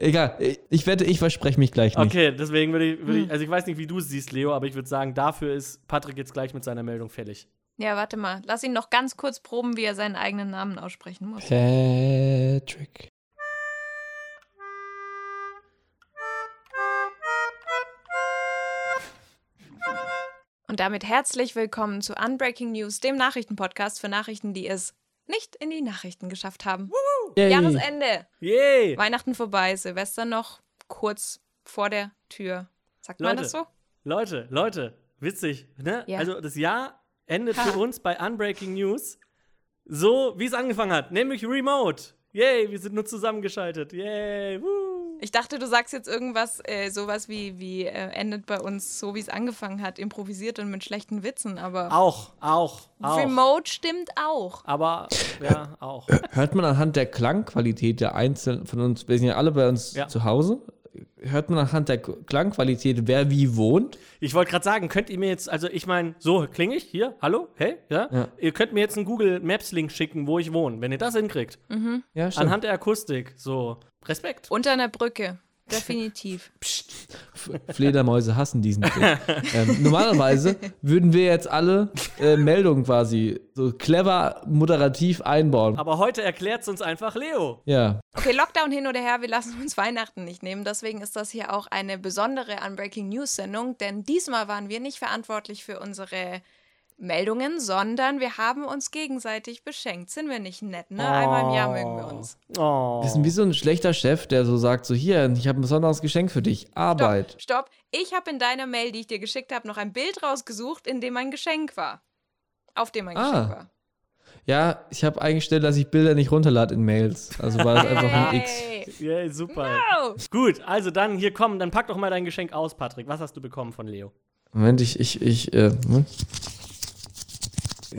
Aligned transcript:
Egal, 0.00 0.38
ich 0.70 0.86
wette, 0.86 1.04
ich 1.04 1.18
verspreche 1.18 1.58
mich 1.58 1.72
gleich 1.72 1.96
nicht. 1.96 2.06
Okay, 2.06 2.30
deswegen 2.30 2.70
würde 2.70 2.92
ich, 2.92 3.04
würd 3.04 3.16
ich, 3.24 3.30
also 3.32 3.42
ich 3.42 3.50
weiß 3.50 3.66
nicht, 3.66 3.78
wie 3.78 3.86
du 3.88 3.98
es 3.98 4.08
siehst, 4.08 4.30
Leo, 4.30 4.54
aber 4.54 4.66
ich 4.66 4.74
würde 4.74 4.88
sagen, 4.88 5.12
dafür 5.12 5.52
ist 5.52 5.86
Patrick 5.88 6.16
jetzt 6.16 6.32
gleich 6.32 6.54
mit 6.54 6.62
seiner 6.62 6.84
Meldung 6.84 7.10
fällig. 7.10 7.48
Ja, 7.78 7.96
warte 7.96 8.16
mal. 8.16 8.40
Lass 8.44 8.62
ihn 8.62 8.72
noch 8.72 8.90
ganz 8.90 9.16
kurz 9.16 9.40
proben, 9.40 9.76
wie 9.76 9.82
er 9.82 9.96
seinen 9.96 10.14
eigenen 10.14 10.50
Namen 10.50 10.78
aussprechen 10.78 11.26
muss. 11.26 11.44
Patrick. 11.46 13.08
Und 20.68 20.80
damit 20.80 21.04
herzlich 21.04 21.56
willkommen 21.56 22.02
zu 22.02 22.14
Unbreaking 22.14 22.72
News, 22.72 23.00
dem 23.00 23.16
Nachrichtenpodcast 23.16 24.00
für 24.00 24.08
Nachrichten, 24.08 24.54
die 24.54 24.68
es 24.68 24.94
nicht 25.28 25.56
in 25.56 25.70
die 25.70 25.82
Nachrichten 25.82 26.28
geschafft 26.28 26.64
haben. 26.64 26.90
Yay. 27.36 27.50
Jahresende. 27.50 28.26
Yay! 28.40 28.96
Weihnachten 28.96 29.34
vorbei, 29.34 29.76
Silvester 29.76 30.24
noch 30.24 30.60
kurz 30.88 31.40
vor 31.64 31.90
der 31.90 32.10
Tür. 32.28 32.68
Sagt 33.00 33.20
man 33.20 33.30
Leute. 33.30 33.42
das 33.42 33.52
so? 33.52 33.66
Leute, 34.04 34.46
Leute, 34.50 34.98
witzig, 35.20 35.66
ne? 35.76 36.04
Ja. 36.06 36.18
Also 36.18 36.40
das 36.40 36.56
Jahr 36.56 37.04
endet 37.26 37.56
Ha. 37.58 37.64
für 37.64 37.78
uns 37.78 38.00
bei 38.00 38.18
Unbreaking 38.18 38.74
News 38.74 39.18
so, 39.84 40.34
wie 40.38 40.46
es 40.46 40.54
angefangen 40.54 40.92
hat, 40.92 41.12
nämlich 41.12 41.44
remote. 41.46 42.14
Yay, 42.32 42.70
wir 42.70 42.78
sind 42.78 42.94
nur 42.94 43.04
zusammengeschaltet. 43.06 43.92
Yay, 43.92 44.60
woo. 44.62 44.87
Ich 45.20 45.32
dachte, 45.32 45.58
du 45.58 45.66
sagst 45.66 45.92
jetzt 45.92 46.08
irgendwas, 46.08 46.60
äh, 46.64 46.90
sowas 46.90 47.28
wie, 47.28 47.58
wie 47.58 47.84
äh, 47.86 47.90
endet 47.90 48.46
bei 48.46 48.60
uns 48.60 48.98
so, 49.00 49.14
wie 49.14 49.20
es 49.20 49.28
angefangen 49.28 49.82
hat, 49.82 49.98
improvisiert 49.98 50.58
und 50.58 50.70
mit 50.70 50.84
schlechten 50.84 51.22
Witzen, 51.24 51.58
aber 51.58 51.88
Auch, 51.92 52.30
auch, 52.40 52.82
auch. 53.02 53.18
Remote 53.18 53.70
stimmt 53.70 54.10
auch. 54.16 54.62
Aber, 54.64 55.08
ja, 55.42 55.76
auch. 55.80 56.06
Hört 56.30 56.54
man 56.54 56.64
anhand 56.64 56.94
der 56.96 57.06
Klangqualität 57.06 58.00
der 58.00 58.14
Einzelnen 58.14 58.66
von 58.66 58.80
uns, 58.80 59.08
wir 59.08 59.18
sind 59.18 59.26
ja 59.28 59.36
alle 59.36 59.50
bei 59.52 59.68
uns 59.68 59.94
Ja. 59.94 60.06
zu 60.08 60.22
Hause, 60.24 60.60
hört 61.20 61.50
man 61.50 61.58
anhand 61.58 61.88
der 61.88 61.98
Klangqualität, 61.98 63.06
wer 63.06 63.30
wie 63.30 63.56
wohnt? 63.56 63.98
Ich 64.20 64.34
wollte 64.34 64.50
gerade 64.50 64.64
sagen, 64.64 64.88
könnt 64.88 65.10
ihr 65.10 65.18
mir 65.18 65.28
jetzt, 65.28 65.48
also 65.50 65.68
ich 65.68 65.86
meine, 65.86 66.14
so 66.18 66.46
klinge 66.52 66.76
ich 66.76 66.84
hier, 66.84 67.14
hallo, 67.20 67.48
hey, 67.56 67.76
ja? 67.88 68.08
Ja. 68.12 68.28
Ihr 68.38 68.52
könnt 68.52 68.72
mir 68.72 68.80
jetzt 68.80 68.96
einen 68.96 69.06
Google 69.06 69.40
Maps 69.40 69.72
Link 69.72 69.90
schicken, 69.92 70.26
wo 70.26 70.38
ich 70.38 70.52
wohne. 70.52 70.80
Wenn 70.80 70.92
ihr 70.92 70.98
das 70.98 71.14
hinkriegt, 71.14 71.58
Ja, 72.14 72.30
stimmt. 72.30 72.46
anhand 72.46 72.64
der 72.64 72.72
Akustik, 72.72 73.34
so 73.36 73.78
Respekt. 74.06 74.50
Unter 74.50 74.72
einer 74.72 74.88
Brücke. 74.88 75.38
Definitiv. 75.70 76.50
Fledermäuse 77.70 78.36
hassen 78.36 78.62
diesen 78.62 78.82
Trick. 78.82 79.18
ähm, 79.54 79.82
normalerweise 79.82 80.56
würden 80.82 81.12
wir 81.12 81.24
jetzt 81.24 81.48
alle 81.48 81.90
äh, 82.20 82.36
Meldungen 82.36 82.84
quasi 82.84 83.40
so 83.54 83.72
clever 83.72 84.42
moderativ 84.46 85.20
einbauen. 85.20 85.78
Aber 85.78 85.98
heute 85.98 86.22
erklärt 86.22 86.62
es 86.62 86.68
uns 86.68 86.82
einfach 86.82 87.14
Leo. 87.14 87.62
Ja, 87.64 88.00
Okay, 88.18 88.32
Lockdown 88.32 88.72
hin 88.72 88.88
oder 88.88 88.98
her, 88.98 89.20
wir 89.20 89.28
lassen 89.28 89.60
uns 89.60 89.76
Weihnachten 89.76 90.24
nicht 90.24 90.42
nehmen. 90.42 90.64
Deswegen 90.64 91.02
ist 91.02 91.14
das 91.14 91.30
hier 91.30 91.52
auch 91.52 91.68
eine 91.68 91.98
besondere 91.98 92.56
Unbreaking 92.66 93.08
News 93.08 93.36
Sendung, 93.36 93.78
denn 93.78 94.02
diesmal 94.02 94.48
waren 94.48 94.68
wir 94.68 94.80
nicht 94.80 94.98
verantwortlich 94.98 95.64
für 95.64 95.78
unsere 95.78 96.42
Meldungen, 96.98 97.60
sondern 97.60 98.18
wir 98.20 98.36
haben 98.38 98.64
uns 98.64 98.90
gegenseitig 98.90 99.64
beschenkt. 99.64 100.10
Sind 100.10 100.28
wir 100.28 100.40
nicht 100.40 100.62
nett, 100.62 100.90
ne? 100.90 101.08
Einmal 101.08 101.44
im 101.44 101.50
Jahr 101.54 101.70
mögen 101.72 101.96
wir 101.96 102.06
uns. 102.12 102.36
Oh. 102.58 103.02
wir 103.02 103.08
sind 103.08 103.24
wie 103.24 103.30
so 103.30 103.42
ein 103.42 103.54
schlechter 103.54 103.94
Chef, 103.94 104.26
der 104.26 104.44
so 104.44 104.56
sagt, 104.56 104.84
so 104.84 104.94
hier, 104.94 105.32
ich 105.36 105.46
habe 105.46 105.58
ein 105.60 105.62
besonderes 105.62 106.00
Geschenk 106.00 106.30
für 106.32 106.42
dich, 106.42 106.68
Arbeit. 106.76 107.36
Stopp, 107.38 107.68
stopp. 107.68 107.70
Ich 107.92 108.12
habe 108.12 108.30
in 108.30 108.38
deiner 108.38 108.66
Mail, 108.66 108.90
die 108.92 109.00
ich 109.00 109.06
dir 109.06 109.18
geschickt 109.20 109.52
habe, 109.54 109.66
noch 109.68 109.76
ein 109.76 109.92
Bild 109.92 110.22
rausgesucht, 110.22 110.86
in 110.86 111.00
dem 111.00 111.16
ein 111.16 111.30
Geschenk 111.30 111.76
war. 111.76 112.02
Auf 112.74 112.90
dem 112.90 113.08
ein 113.08 113.16
Ah. 113.16 113.30
Geschenk 113.30 113.50
war. 113.50 113.70
Ja, 114.44 114.84
ich 114.90 115.04
habe 115.04 115.20
eingestellt, 115.22 115.62
dass 115.64 115.76
ich 115.76 115.88
Bilder 115.90 116.14
nicht 116.14 116.30
runterlade 116.32 116.74
in 116.74 116.82
Mails. 116.82 117.38
Also 117.38 117.58
war 117.64 117.74
das 117.74 117.86
einfach 117.86 118.12
ein 118.30 118.36
X. 118.40 118.98
Yay, 119.00 119.30
super. 119.30 119.78
Oh. 120.02 120.14
Gut, 120.30 120.60
also 120.66 120.90
dann 120.90 121.16
hier 121.18 121.32
komm, 121.34 121.58
dann 121.58 121.70
pack 121.70 121.86
doch 121.86 121.96
mal 121.96 122.10
dein 122.10 122.24
Geschenk 122.24 122.52
aus, 122.52 122.74
Patrick. 122.74 123.06
Was 123.08 123.20
hast 123.20 123.36
du 123.36 123.40
bekommen 123.42 123.72
von 123.72 123.86
Leo? 123.86 124.10
Moment, 124.52 124.80
ich, 124.80 124.98
ich, 124.98 125.20
ich, 125.20 125.52
äh, 125.52 125.70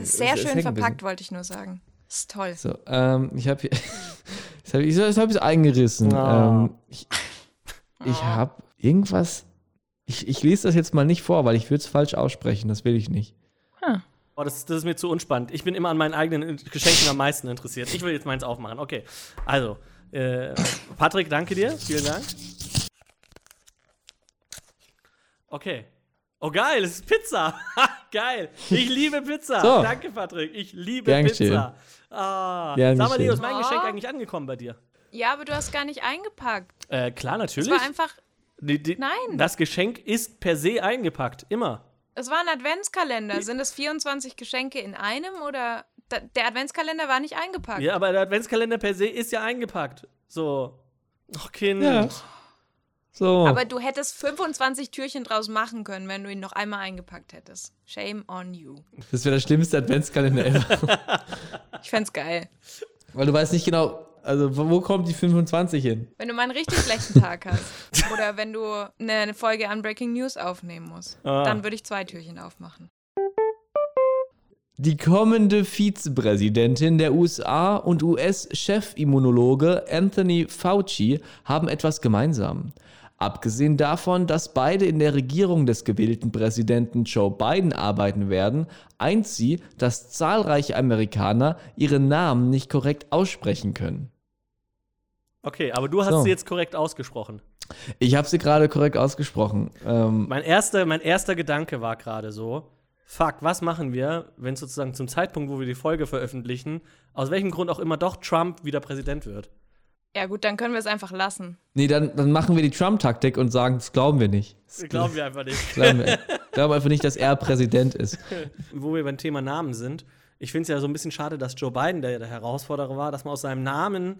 Sehr 0.04 0.34
Es- 0.34 0.44
es 0.44 0.50
schön 0.50 0.62
verpackt, 0.62 1.02
wollte 1.02 1.22
ich 1.22 1.30
nur 1.30 1.44
sagen. 1.44 1.80
Ist 2.08 2.30
toll. 2.30 2.54
So, 2.54 2.76
ähm, 2.86 3.30
ich 3.34 3.48
habe 3.48 3.60
hier, 3.60 3.70
das 4.64 4.74
habe 4.74 4.82
ich, 4.84 4.96
das 4.96 5.16
hab 5.16 5.30
ich 5.30 5.40
eingerissen. 5.40 6.12
Ah. 6.14 6.48
Ähm, 6.64 6.74
ich 6.88 7.06
ich 8.04 8.22
habe 8.22 8.62
irgendwas, 8.78 9.44
ich, 10.06 10.26
ich 10.26 10.42
lese 10.42 10.66
das 10.68 10.74
jetzt 10.74 10.94
mal 10.94 11.04
nicht 11.04 11.22
vor, 11.22 11.44
weil 11.44 11.54
ich 11.54 11.70
würde 11.70 11.82
es 11.82 11.86
falsch 11.86 12.14
aussprechen, 12.14 12.68
das 12.68 12.84
will 12.84 12.96
ich 12.96 13.10
nicht. 13.10 13.34
Oh, 14.36 14.42
das, 14.44 14.64
das 14.64 14.78
ist 14.78 14.84
mir 14.84 14.96
zu 14.96 15.10
unspannend. 15.10 15.50
Ich 15.50 15.64
bin 15.64 15.74
immer 15.74 15.90
an 15.90 15.98
meinen 15.98 16.14
eigenen 16.14 16.56
Geschenken 16.56 17.08
am 17.10 17.18
meisten 17.18 17.46
interessiert. 17.48 17.92
Ich 17.92 18.00
will 18.00 18.12
jetzt 18.12 18.24
meins 18.24 18.42
aufmachen. 18.42 18.78
Okay, 18.78 19.04
also, 19.44 19.76
äh, 20.12 20.54
Patrick, 20.96 21.28
danke 21.28 21.54
dir. 21.54 21.72
Vielen 21.76 22.04
Dank. 22.06 22.24
Okay. 25.48 25.84
Oh, 26.40 26.50
geil, 26.50 26.84
es 26.84 26.92
ist 26.96 27.06
Pizza. 27.06 27.54
geil. 28.10 28.48
Ich 28.70 28.88
liebe 28.88 29.20
Pizza. 29.22 29.60
So. 29.60 29.82
Danke, 29.82 30.10
Patrick. 30.10 30.54
Ich 30.54 30.72
liebe 30.72 31.10
Gern 31.10 31.26
Pizza. 31.26 31.74
Ah. 32.10 32.74
Gern 32.76 32.96
Sag 32.96 33.08
mal, 33.10 33.18
Leo, 33.18 33.32
ist 33.34 33.42
mein 33.42 33.58
Geschenk 33.58 33.82
Oh. 33.84 33.86
eigentlich 33.86 34.08
angekommen 34.08 34.46
bei 34.46 34.56
dir? 34.56 34.76
Ja, 35.12 35.32
aber 35.34 35.44
du 35.44 35.54
hast 35.54 35.70
gar 35.72 35.84
nicht 35.84 36.02
eingepackt. 36.02 36.86
Äh, 36.88 37.10
klar, 37.10 37.34
Es 37.34 37.40
natürlich. 37.40 37.70
war 37.70 37.82
einfach, 37.82 38.08
Die- 38.58 38.82
die- 38.82 38.96
Nein. 38.96 39.36
Das 39.36 39.56
Geschenk 39.56 39.98
ist 39.98 40.40
per 40.40 40.56
se 40.56 40.82
eingepackt. 40.82 41.44
Immer. 41.50 41.84
es 42.14 42.30
war 42.30 42.38
ein 42.40 42.48
Adventskalender. 42.48 43.40
Sind 43.42 43.60
es 43.60 43.72
24 43.72 44.36
Geschenke 44.36 44.78
in 44.80 44.94
einem 44.94 45.34
oder 45.46 45.84
da, 46.08 46.20
der 46.20 46.46
Adventskalender 46.48 47.06
war 47.08 47.20
nicht 47.20 47.36
eingepackt? 47.36 47.80
Ja, 47.80 47.94
aber 47.94 48.12
der 48.12 48.22
Adventskalender 48.22 48.78
per 48.78 48.94
se 48.94 49.06
ist 49.06 49.30
ja 49.32 49.42
eingepackt. 49.42 50.06
So. 50.28 50.78
Ach, 51.38 51.52
Kind. 51.52 51.82
Ja. 51.82 52.08
So. 53.12 53.46
Aber 53.46 53.64
du 53.64 53.78
hättest 53.78 54.14
25 54.14 54.90
Türchen 54.90 55.24
draus 55.24 55.48
machen 55.48 55.84
können, 55.84 56.08
wenn 56.08 56.22
du 56.24 56.30
ihn 56.30 56.40
noch 56.40 56.52
einmal 56.52 56.80
eingepackt 56.80 57.32
hättest. 57.32 57.72
Shame 57.84 58.24
on 58.28 58.54
you. 58.54 58.76
das 59.10 59.24
wäre 59.24 59.34
der 59.36 59.40
schlimmste 59.40 59.78
Adventskalender 59.78 60.46
ever. 60.46 61.20
Ich 61.82 61.90
fänd's 61.90 62.12
geil. 62.12 62.48
weil 63.12 63.26
du 63.26 63.32
weißt 63.32 63.52
nicht 63.52 63.64
genau, 63.64 64.06
also 64.22 64.56
wo 64.56 64.80
kommt 64.80 65.08
die 65.08 65.14
25 65.14 65.82
hin? 65.82 66.08
Wenn 66.18 66.28
du 66.28 66.34
mal 66.34 66.42
einen 66.42 66.52
richtig 66.52 66.78
schlechten 66.78 67.20
Tag 67.20 67.46
hast. 67.46 67.64
Oder 68.12 68.36
wenn 68.36 68.52
du 68.52 68.62
eine 68.98 69.34
Folge 69.34 69.68
Unbreaking 69.68 70.12
News 70.12 70.36
aufnehmen 70.36 70.88
musst. 70.88 71.18
Ah. 71.24 71.44
Dann 71.44 71.62
würde 71.64 71.74
ich 71.74 71.84
zwei 71.84 72.04
Türchen 72.04 72.38
aufmachen. 72.38 72.90
Die 74.76 74.96
kommende 74.96 75.66
Vizepräsidentin 75.66 76.96
der 76.96 77.12
USA 77.12 77.76
und 77.76 78.02
US-Chefimmunologe 78.02 79.84
Anthony 79.90 80.46
Fauci 80.48 81.20
haben 81.44 81.68
etwas 81.68 82.00
gemeinsam. 82.00 82.72
Abgesehen 83.20 83.76
davon, 83.76 84.26
dass 84.26 84.54
beide 84.54 84.86
in 84.86 84.98
der 84.98 85.12
Regierung 85.12 85.66
des 85.66 85.84
gewählten 85.84 86.32
Präsidenten 86.32 87.04
Joe 87.04 87.30
Biden 87.30 87.74
arbeiten 87.74 88.30
werden, 88.30 88.66
eint 88.96 89.26
sie, 89.26 89.60
dass 89.76 90.10
zahlreiche 90.10 90.74
Amerikaner 90.74 91.58
ihre 91.76 92.00
Namen 92.00 92.48
nicht 92.48 92.70
korrekt 92.70 93.12
aussprechen 93.12 93.74
können. 93.74 94.10
Okay, 95.42 95.70
aber 95.72 95.90
du 95.90 96.00
hast 96.00 96.10
So. 96.12 96.22
sie 96.22 96.30
jetzt 96.30 96.46
korrekt 96.46 96.74
ausgesprochen. 96.74 97.42
Ich 97.98 98.14
habe 98.14 98.26
sie 98.26 98.38
gerade 98.38 98.70
korrekt 98.70 98.96
ausgesprochen. 98.96 99.70
Ähm, 99.86 100.26
Mein 100.26 100.42
erster, 100.42 100.86
mein 100.86 101.02
erster 101.02 101.36
Gedanke 101.36 101.82
war 101.82 101.96
gerade 101.96 102.32
so: 102.32 102.68
Fuck, 103.04 103.36
was 103.40 103.60
machen 103.60 103.92
wir, 103.92 104.32
wenn 104.38 104.56
sozusagen 104.56 104.94
zum 104.94 105.08
Zeitpunkt, 105.08 105.50
wo 105.50 105.60
wir 105.60 105.66
die 105.66 105.74
Folge 105.74 106.06
veröffentlichen, 106.06 106.80
aus 107.12 107.30
welchem 107.30 107.50
Grund 107.50 107.68
auch 107.68 107.80
immer 107.80 107.98
doch 107.98 108.16
Trump 108.16 108.64
wieder 108.64 108.80
Präsident 108.80 109.26
wird? 109.26 109.50
Ja, 110.16 110.26
gut, 110.26 110.44
dann 110.44 110.56
können 110.56 110.72
wir 110.74 110.80
es 110.80 110.86
einfach 110.86 111.12
lassen. 111.12 111.56
nee, 111.74 111.86
dann, 111.86 112.14
dann 112.16 112.32
machen 112.32 112.56
wir 112.56 112.62
die 112.64 112.70
Trump-Taktik 112.70 113.36
und 113.38 113.50
sagen, 113.50 113.76
das 113.76 113.92
glauben 113.92 114.18
wir 114.18 114.28
nicht. 114.28 114.56
Das 114.66 114.82
Glauben 114.88 115.14
wir 115.14 115.24
einfach 115.24 115.44
nicht. 115.44 115.74
glauben 115.74 115.98
wir. 116.00 116.18
glauben 116.52 116.72
einfach 116.74 116.88
nicht, 116.88 117.04
dass 117.04 117.16
er 117.16 117.36
Präsident 117.36 117.94
ist. 117.94 118.18
wo 118.72 118.94
wir 118.94 119.04
beim 119.04 119.18
Thema 119.18 119.40
Namen 119.40 119.72
sind. 119.74 120.04
Ich 120.40 120.50
finde 120.52 120.62
es 120.62 120.68
ja 120.68 120.80
so 120.80 120.88
ein 120.88 120.92
bisschen 120.92 121.10
schade, 121.12 121.38
dass 121.38 121.54
Joe 121.56 121.70
Biden 121.70 122.02
der, 122.02 122.18
der 122.18 122.26
Herausforderer 122.28 122.96
war, 122.96 123.12
dass 123.12 123.24
man 123.24 123.32
aus 123.32 123.42
seinem 123.42 123.62
Namen, 123.62 124.16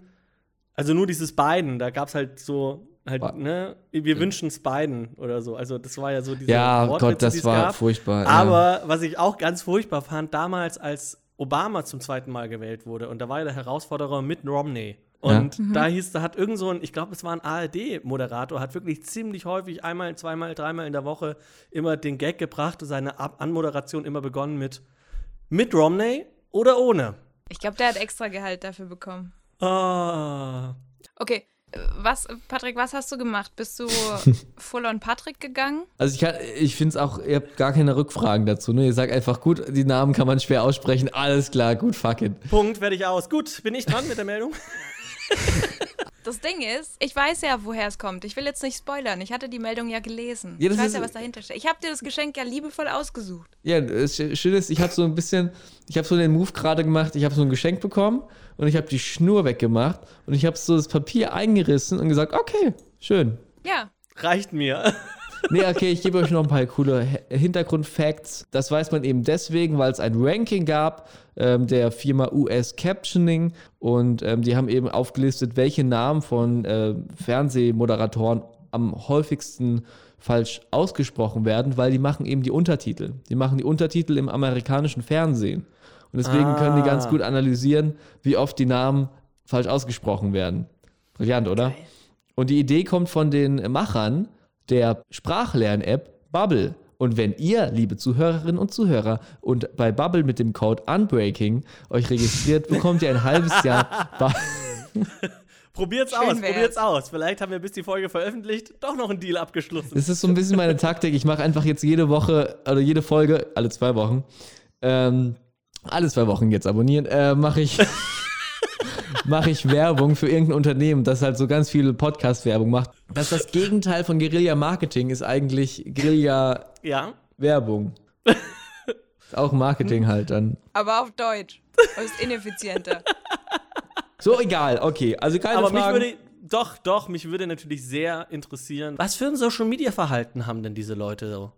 also 0.75 0.93
nur 0.93 1.07
dieses 1.07 1.35
Biden, 1.35 1.77
da 1.79 1.89
gab 1.89 2.07
es 2.07 2.15
halt 2.15 2.39
so, 2.39 2.87
halt, 3.05 3.35
ne, 3.35 3.75
wir 3.91 4.17
wünschen 4.19 4.47
es 4.47 4.61
Biden 4.63 5.09
oder 5.17 5.41
so. 5.41 5.55
Also 5.57 5.77
das 5.77 5.97
war 5.97 6.11
ja 6.13 6.21
so 6.21 6.35
diese 6.35 6.51
Ja, 6.51 6.87
Wortwitze, 6.87 7.11
Gott, 7.13 7.21
das 7.23 7.43
war 7.43 7.63
gab. 7.65 7.75
furchtbar. 7.75 8.23
ja. 8.23 8.29
Aber 8.29 8.81
was 8.85 9.01
ich 9.01 9.17
auch 9.19 9.37
ganz 9.37 9.61
furchtbar 9.63 10.01
fand, 10.01 10.33
damals, 10.33 10.77
als 10.77 11.21
Obama 11.37 11.83
zum 11.83 11.99
zweiten 11.99 12.31
Mal 12.31 12.47
gewählt 12.47 12.85
wurde, 12.85 13.09
und 13.09 13.19
da 13.19 13.27
war 13.27 13.39
ja 13.39 13.45
der 13.45 13.55
Herausforderer 13.55 14.21
Mitt 14.21 14.39
Romney. 14.47 14.97
Und 15.21 15.61
da 15.73 15.85
hieß, 15.85 16.11
da 16.11 16.21
hat 16.21 16.35
irgend 16.35 16.57
so 16.57 16.69
ein, 16.71 16.81
ich 16.81 16.91
glaube, 16.93 17.13
es 17.13 17.23
war 17.23 17.31
ein 17.33 17.41
ARD-Moderator, 17.41 18.59
hat 18.59 18.73
wirklich 18.73 19.03
ziemlich 19.03 19.45
häufig 19.45 19.83
einmal, 19.83 20.15
zweimal, 20.15 20.55
dreimal 20.55 20.87
in 20.87 20.93
der 20.93 21.05
Woche 21.05 21.37
immer 21.69 21.95
den 21.95 22.17
Gag 22.17 22.37
gebracht, 22.39 22.79
seine 22.81 23.19
Ab 23.19 23.35
Anmoderation 23.39 24.03
immer 24.05 24.21
begonnen 24.21 24.57
mit 24.57 24.81
mit 25.49 25.73
Romney 25.75 26.25
oder 26.51 26.77
ohne. 26.79 27.15
Ich 27.49 27.59
glaube, 27.59 27.77
der 27.77 27.89
hat 27.89 27.97
extra 27.97 28.29
Gehalt 28.29 28.63
dafür 28.63 28.85
bekommen. 28.87 29.33
Ah. 29.59 30.75
Okay, 31.17 31.45
was, 32.01 32.27
Patrick, 32.47 32.75
was 32.75 32.93
hast 32.93 33.11
du 33.11 33.17
gemacht? 33.17 33.51
Bist 33.55 33.79
du 33.79 33.87
full 34.57 34.85
on 34.85 34.99
Patrick 34.99 35.39
gegangen? 35.39 35.83
Also 35.97 36.15
ich, 36.15 36.19
kann- 36.21 36.35
ich 36.57 36.75
finde 36.75 36.89
es 36.89 36.97
auch, 36.97 37.19
ihr 37.19 37.35
habt 37.37 37.57
gar 37.57 37.73
keine 37.73 37.95
Rückfragen 37.95 38.45
dazu. 38.45 38.73
Ne? 38.73 38.85
Ihr 38.87 38.93
sagt 38.93 39.11
einfach, 39.11 39.39
gut, 39.39 39.63
die 39.69 39.83
Namen 39.85 40.13
kann 40.13 40.27
man 40.27 40.39
schwer 40.39 40.63
aussprechen. 40.63 41.09
Alles 41.13 41.51
klar, 41.51 41.75
gut, 41.75 41.95
fuck 41.95 42.21
it. 42.21 42.39
Punkt, 42.49 42.79
fertig 42.79 43.05
aus. 43.05 43.29
Gut, 43.29 43.61
bin 43.63 43.75
ich 43.75 43.85
dran 43.85 44.07
mit 44.07 44.17
der 44.17 44.25
Meldung? 44.25 44.53
Das 46.23 46.39
Ding 46.39 46.61
ist, 46.61 46.97
ich 46.99 47.15
weiß 47.15 47.41
ja, 47.41 47.59
woher 47.63 47.87
es 47.87 47.97
kommt. 47.97 48.25
Ich 48.25 48.35
will 48.35 48.45
jetzt 48.45 48.61
nicht 48.61 48.77
spoilern. 48.77 49.21
Ich 49.21 49.31
hatte 49.31 49.49
die 49.49 49.57
Meldung 49.57 49.89
ja 49.89 49.99
gelesen. 49.99 50.55
Ja, 50.59 50.69
ich 50.69 50.77
weiß 50.77 50.93
ja, 50.93 51.01
was 51.01 51.13
dahinter 51.13 51.41
steht. 51.41 51.57
Ich 51.57 51.65
habe 51.65 51.79
dir 51.81 51.89
das 51.89 52.01
Geschenk 52.01 52.37
ja 52.37 52.43
liebevoll 52.43 52.87
ausgesucht. 52.87 53.49
Ja, 53.63 53.81
das 53.81 54.15
Schöne 54.15 54.57
ist, 54.57 54.69
ich 54.69 54.81
habe 54.81 54.93
so 54.93 55.03
ein 55.03 55.15
bisschen, 55.15 55.51
ich 55.89 55.97
habe 55.97 56.07
so 56.07 56.15
den 56.15 56.31
Move 56.31 56.51
gerade 56.51 56.83
gemacht, 56.83 57.15
ich 57.15 57.25
habe 57.25 57.33
so 57.33 57.41
ein 57.41 57.49
Geschenk 57.49 57.81
bekommen 57.81 58.21
und 58.57 58.67
ich 58.67 58.75
habe 58.75 58.87
die 58.87 58.99
Schnur 58.99 59.45
weggemacht 59.45 60.01
und 60.27 60.35
ich 60.35 60.45
habe 60.45 60.57
so 60.57 60.75
das 60.75 60.87
Papier 60.87 61.33
eingerissen 61.33 61.99
und 61.99 62.07
gesagt, 62.07 62.33
okay, 62.33 62.75
schön. 62.99 63.39
Ja. 63.65 63.89
Reicht 64.17 64.53
mir. 64.53 64.93
Nee, 65.49 65.65
okay, 65.65 65.91
ich 65.91 66.01
gebe 66.01 66.17
euch 66.19 66.29
noch 66.31 66.43
ein 66.43 66.47
paar 66.49 66.65
coole 66.65 67.05
Hintergrundfacts. 67.29 68.45
Das 68.51 68.71
weiß 68.71 68.91
man 68.91 69.03
eben 69.03 69.23
deswegen, 69.23 69.77
weil 69.77 69.91
es 69.91 69.99
ein 69.99 70.13
Ranking 70.15 70.65
gab 70.65 71.09
ähm, 71.35 71.67
der 71.67 71.91
Firma 71.91 72.29
US 72.31 72.75
Captioning 72.75 73.53
und 73.79 74.21
ähm, 74.21 74.41
die 74.43 74.55
haben 74.55 74.69
eben 74.69 74.87
aufgelistet, 74.87 75.57
welche 75.57 75.83
Namen 75.83 76.21
von 76.21 76.63
äh, 76.65 76.95
Fernsehmoderatoren 77.23 78.43
am 78.71 79.07
häufigsten 79.07 79.81
falsch 80.17 80.61
ausgesprochen 80.69 81.45
werden, 81.45 81.77
weil 81.77 81.91
die 81.91 81.99
machen 81.99 82.25
eben 82.25 82.43
die 82.43 82.51
Untertitel. 82.51 83.13
Die 83.29 83.35
machen 83.35 83.57
die 83.57 83.63
Untertitel 83.63 84.17
im 84.17 84.29
amerikanischen 84.29 85.01
Fernsehen. 85.01 85.65
Und 86.13 86.17
deswegen 86.17 86.45
Ah. 86.45 86.55
können 86.55 86.75
die 86.75 86.87
ganz 86.87 87.07
gut 87.09 87.21
analysieren, 87.21 87.95
wie 88.21 88.37
oft 88.37 88.59
die 88.59 88.65
Namen 88.65 89.09
falsch 89.45 89.67
ausgesprochen 89.67 90.33
werden. 90.33 90.67
Brillant, 91.15 91.47
oder? 91.47 91.73
Und 92.35 92.49
die 92.49 92.59
Idee 92.59 92.83
kommt 92.83 93.09
von 93.09 93.31
den 93.31 93.71
Machern 93.71 94.27
der 94.69 95.03
Sprachlern-App 95.09 96.31
Bubble. 96.31 96.75
Und 96.97 97.17
wenn 97.17 97.33
ihr, 97.37 97.71
liebe 97.71 97.97
Zuhörerinnen 97.97 98.59
und 98.59 98.73
Zuhörer, 98.73 99.19
und 99.41 99.75
bei 99.75 99.91
Bubble 99.91 100.23
mit 100.23 100.37
dem 100.39 100.53
Code 100.53 100.83
Unbreaking 100.85 101.63
euch 101.89 102.09
registriert, 102.09 102.67
bekommt 102.67 103.01
ihr 103.01 103.09
ein 103.09 103.23
halbes 103.23 103.63
Jahr. 103.63 104.09
Probiert's 105.73 106.11
Schön 106.11 106.29
aus, 106.29 106.41
wär's. 106.41 106.51
probiert's 106.51 106.77
aus. 106.77 107.09
Vielleicht 107.09 107.41
haben 107.41 107.51
wir 107.51 107.59
bis 107.59 107.71
die 107.71 107.83
Folge 107.83 108.09
veröffentlicht 108.09 108.73
doch 108.81 108.95
noch 108.95 109.09
einen 109.09 109.19
Deal 109.19 109.37
abgeschlossen. 109.37 109.91
das 109.93 110.09
ist 110.09 110.21
so 110.21 110.27
ein 110.27 110.33
bisschen 110.33 110.57
meine 110.57 110.75
Taktik. 110.75 111.13
Ich 111.13 111.25
mache 111.25 111.41
einfach 111.41 111.63
jetzt 111.63 111.81
jede 111.83 112.09
Woche 112.09 112.59
oder 112.65 112.79
jede 112.79 113.01
Folge, 113.01 113.47
alle 113.55 113.69
zwei 113.69 113.95
Wochen, 113.95 114.23
ähm, 114.81 115.35
alle 115.83 116.09
zwei 116.09 116.27
Wochen 116.27 116.51
jetzt 116.51 116.67
abonnieren, 116.67 117.05
äh, 117.05 117.35
mache 117.35 117.61
ich. 117.61 117.77
mache 119.25 119.49
ich 119.49 119.69
Werbung 119.69 120.15
für 120.15 120.29
irgendein 120.29 120.55
Unternehmen, 120.55 121.03
das 121.03 121.21
halt 121.21 121.37
so 121.37 121.47
ganz 121.47 121.69
viel 121.69 121.93
Podcast-Werbung 121.93 122.69
macht. 122.69 122.91
Das 123.13 123.29
das 123.29 123.47
Gegenteil 123.47 124.03
von 124.03 124.19
Guerilla-Marketing 124.19 125.09
ist 125.09 125.21
eigentlich 125.21 125.83
Guerilla-Werbung. 125.85 127.93
Ja. 128.25 128.33
Auch 129.33 129.53
Marketing 129.53 130.07
halt 130.07 130.29
dann. 130.29 130.57
Aber 130.73 131.01
auf 131.01 131.11
Deutsch. 131.11 131.61
Das 131.95 132.05
ist 132.05 132.21
ineffizienter. 132.21 133.01
So, 134.19 134.39
egal, 134.39 134.79
okay. 134.79 135.17
Also 135.17 135.39
keine 135.39 135.57
Aber 135.57 135.71
mich 135.71 135.81
Fragen. 135.81 135.99
würde, 135.99 136.13
doch, 136.41 136.77
doch, 136.77 137.07
mich 137.07 137.29
würde 137.29 137.47
natürlich 137.47 137.87
sehr 137.87 138.27
interessieren, 138.29 138.95
was 138.97 139.15
für 139.15 139.27
ein 139.27 139.35
Social-Media-Verhalten 139.35 140.45
haben 140.45 140.63
denn 140.63 140.75
diese 140.75 140.93
Leute 140.93 141.31
so? 141.31 141.51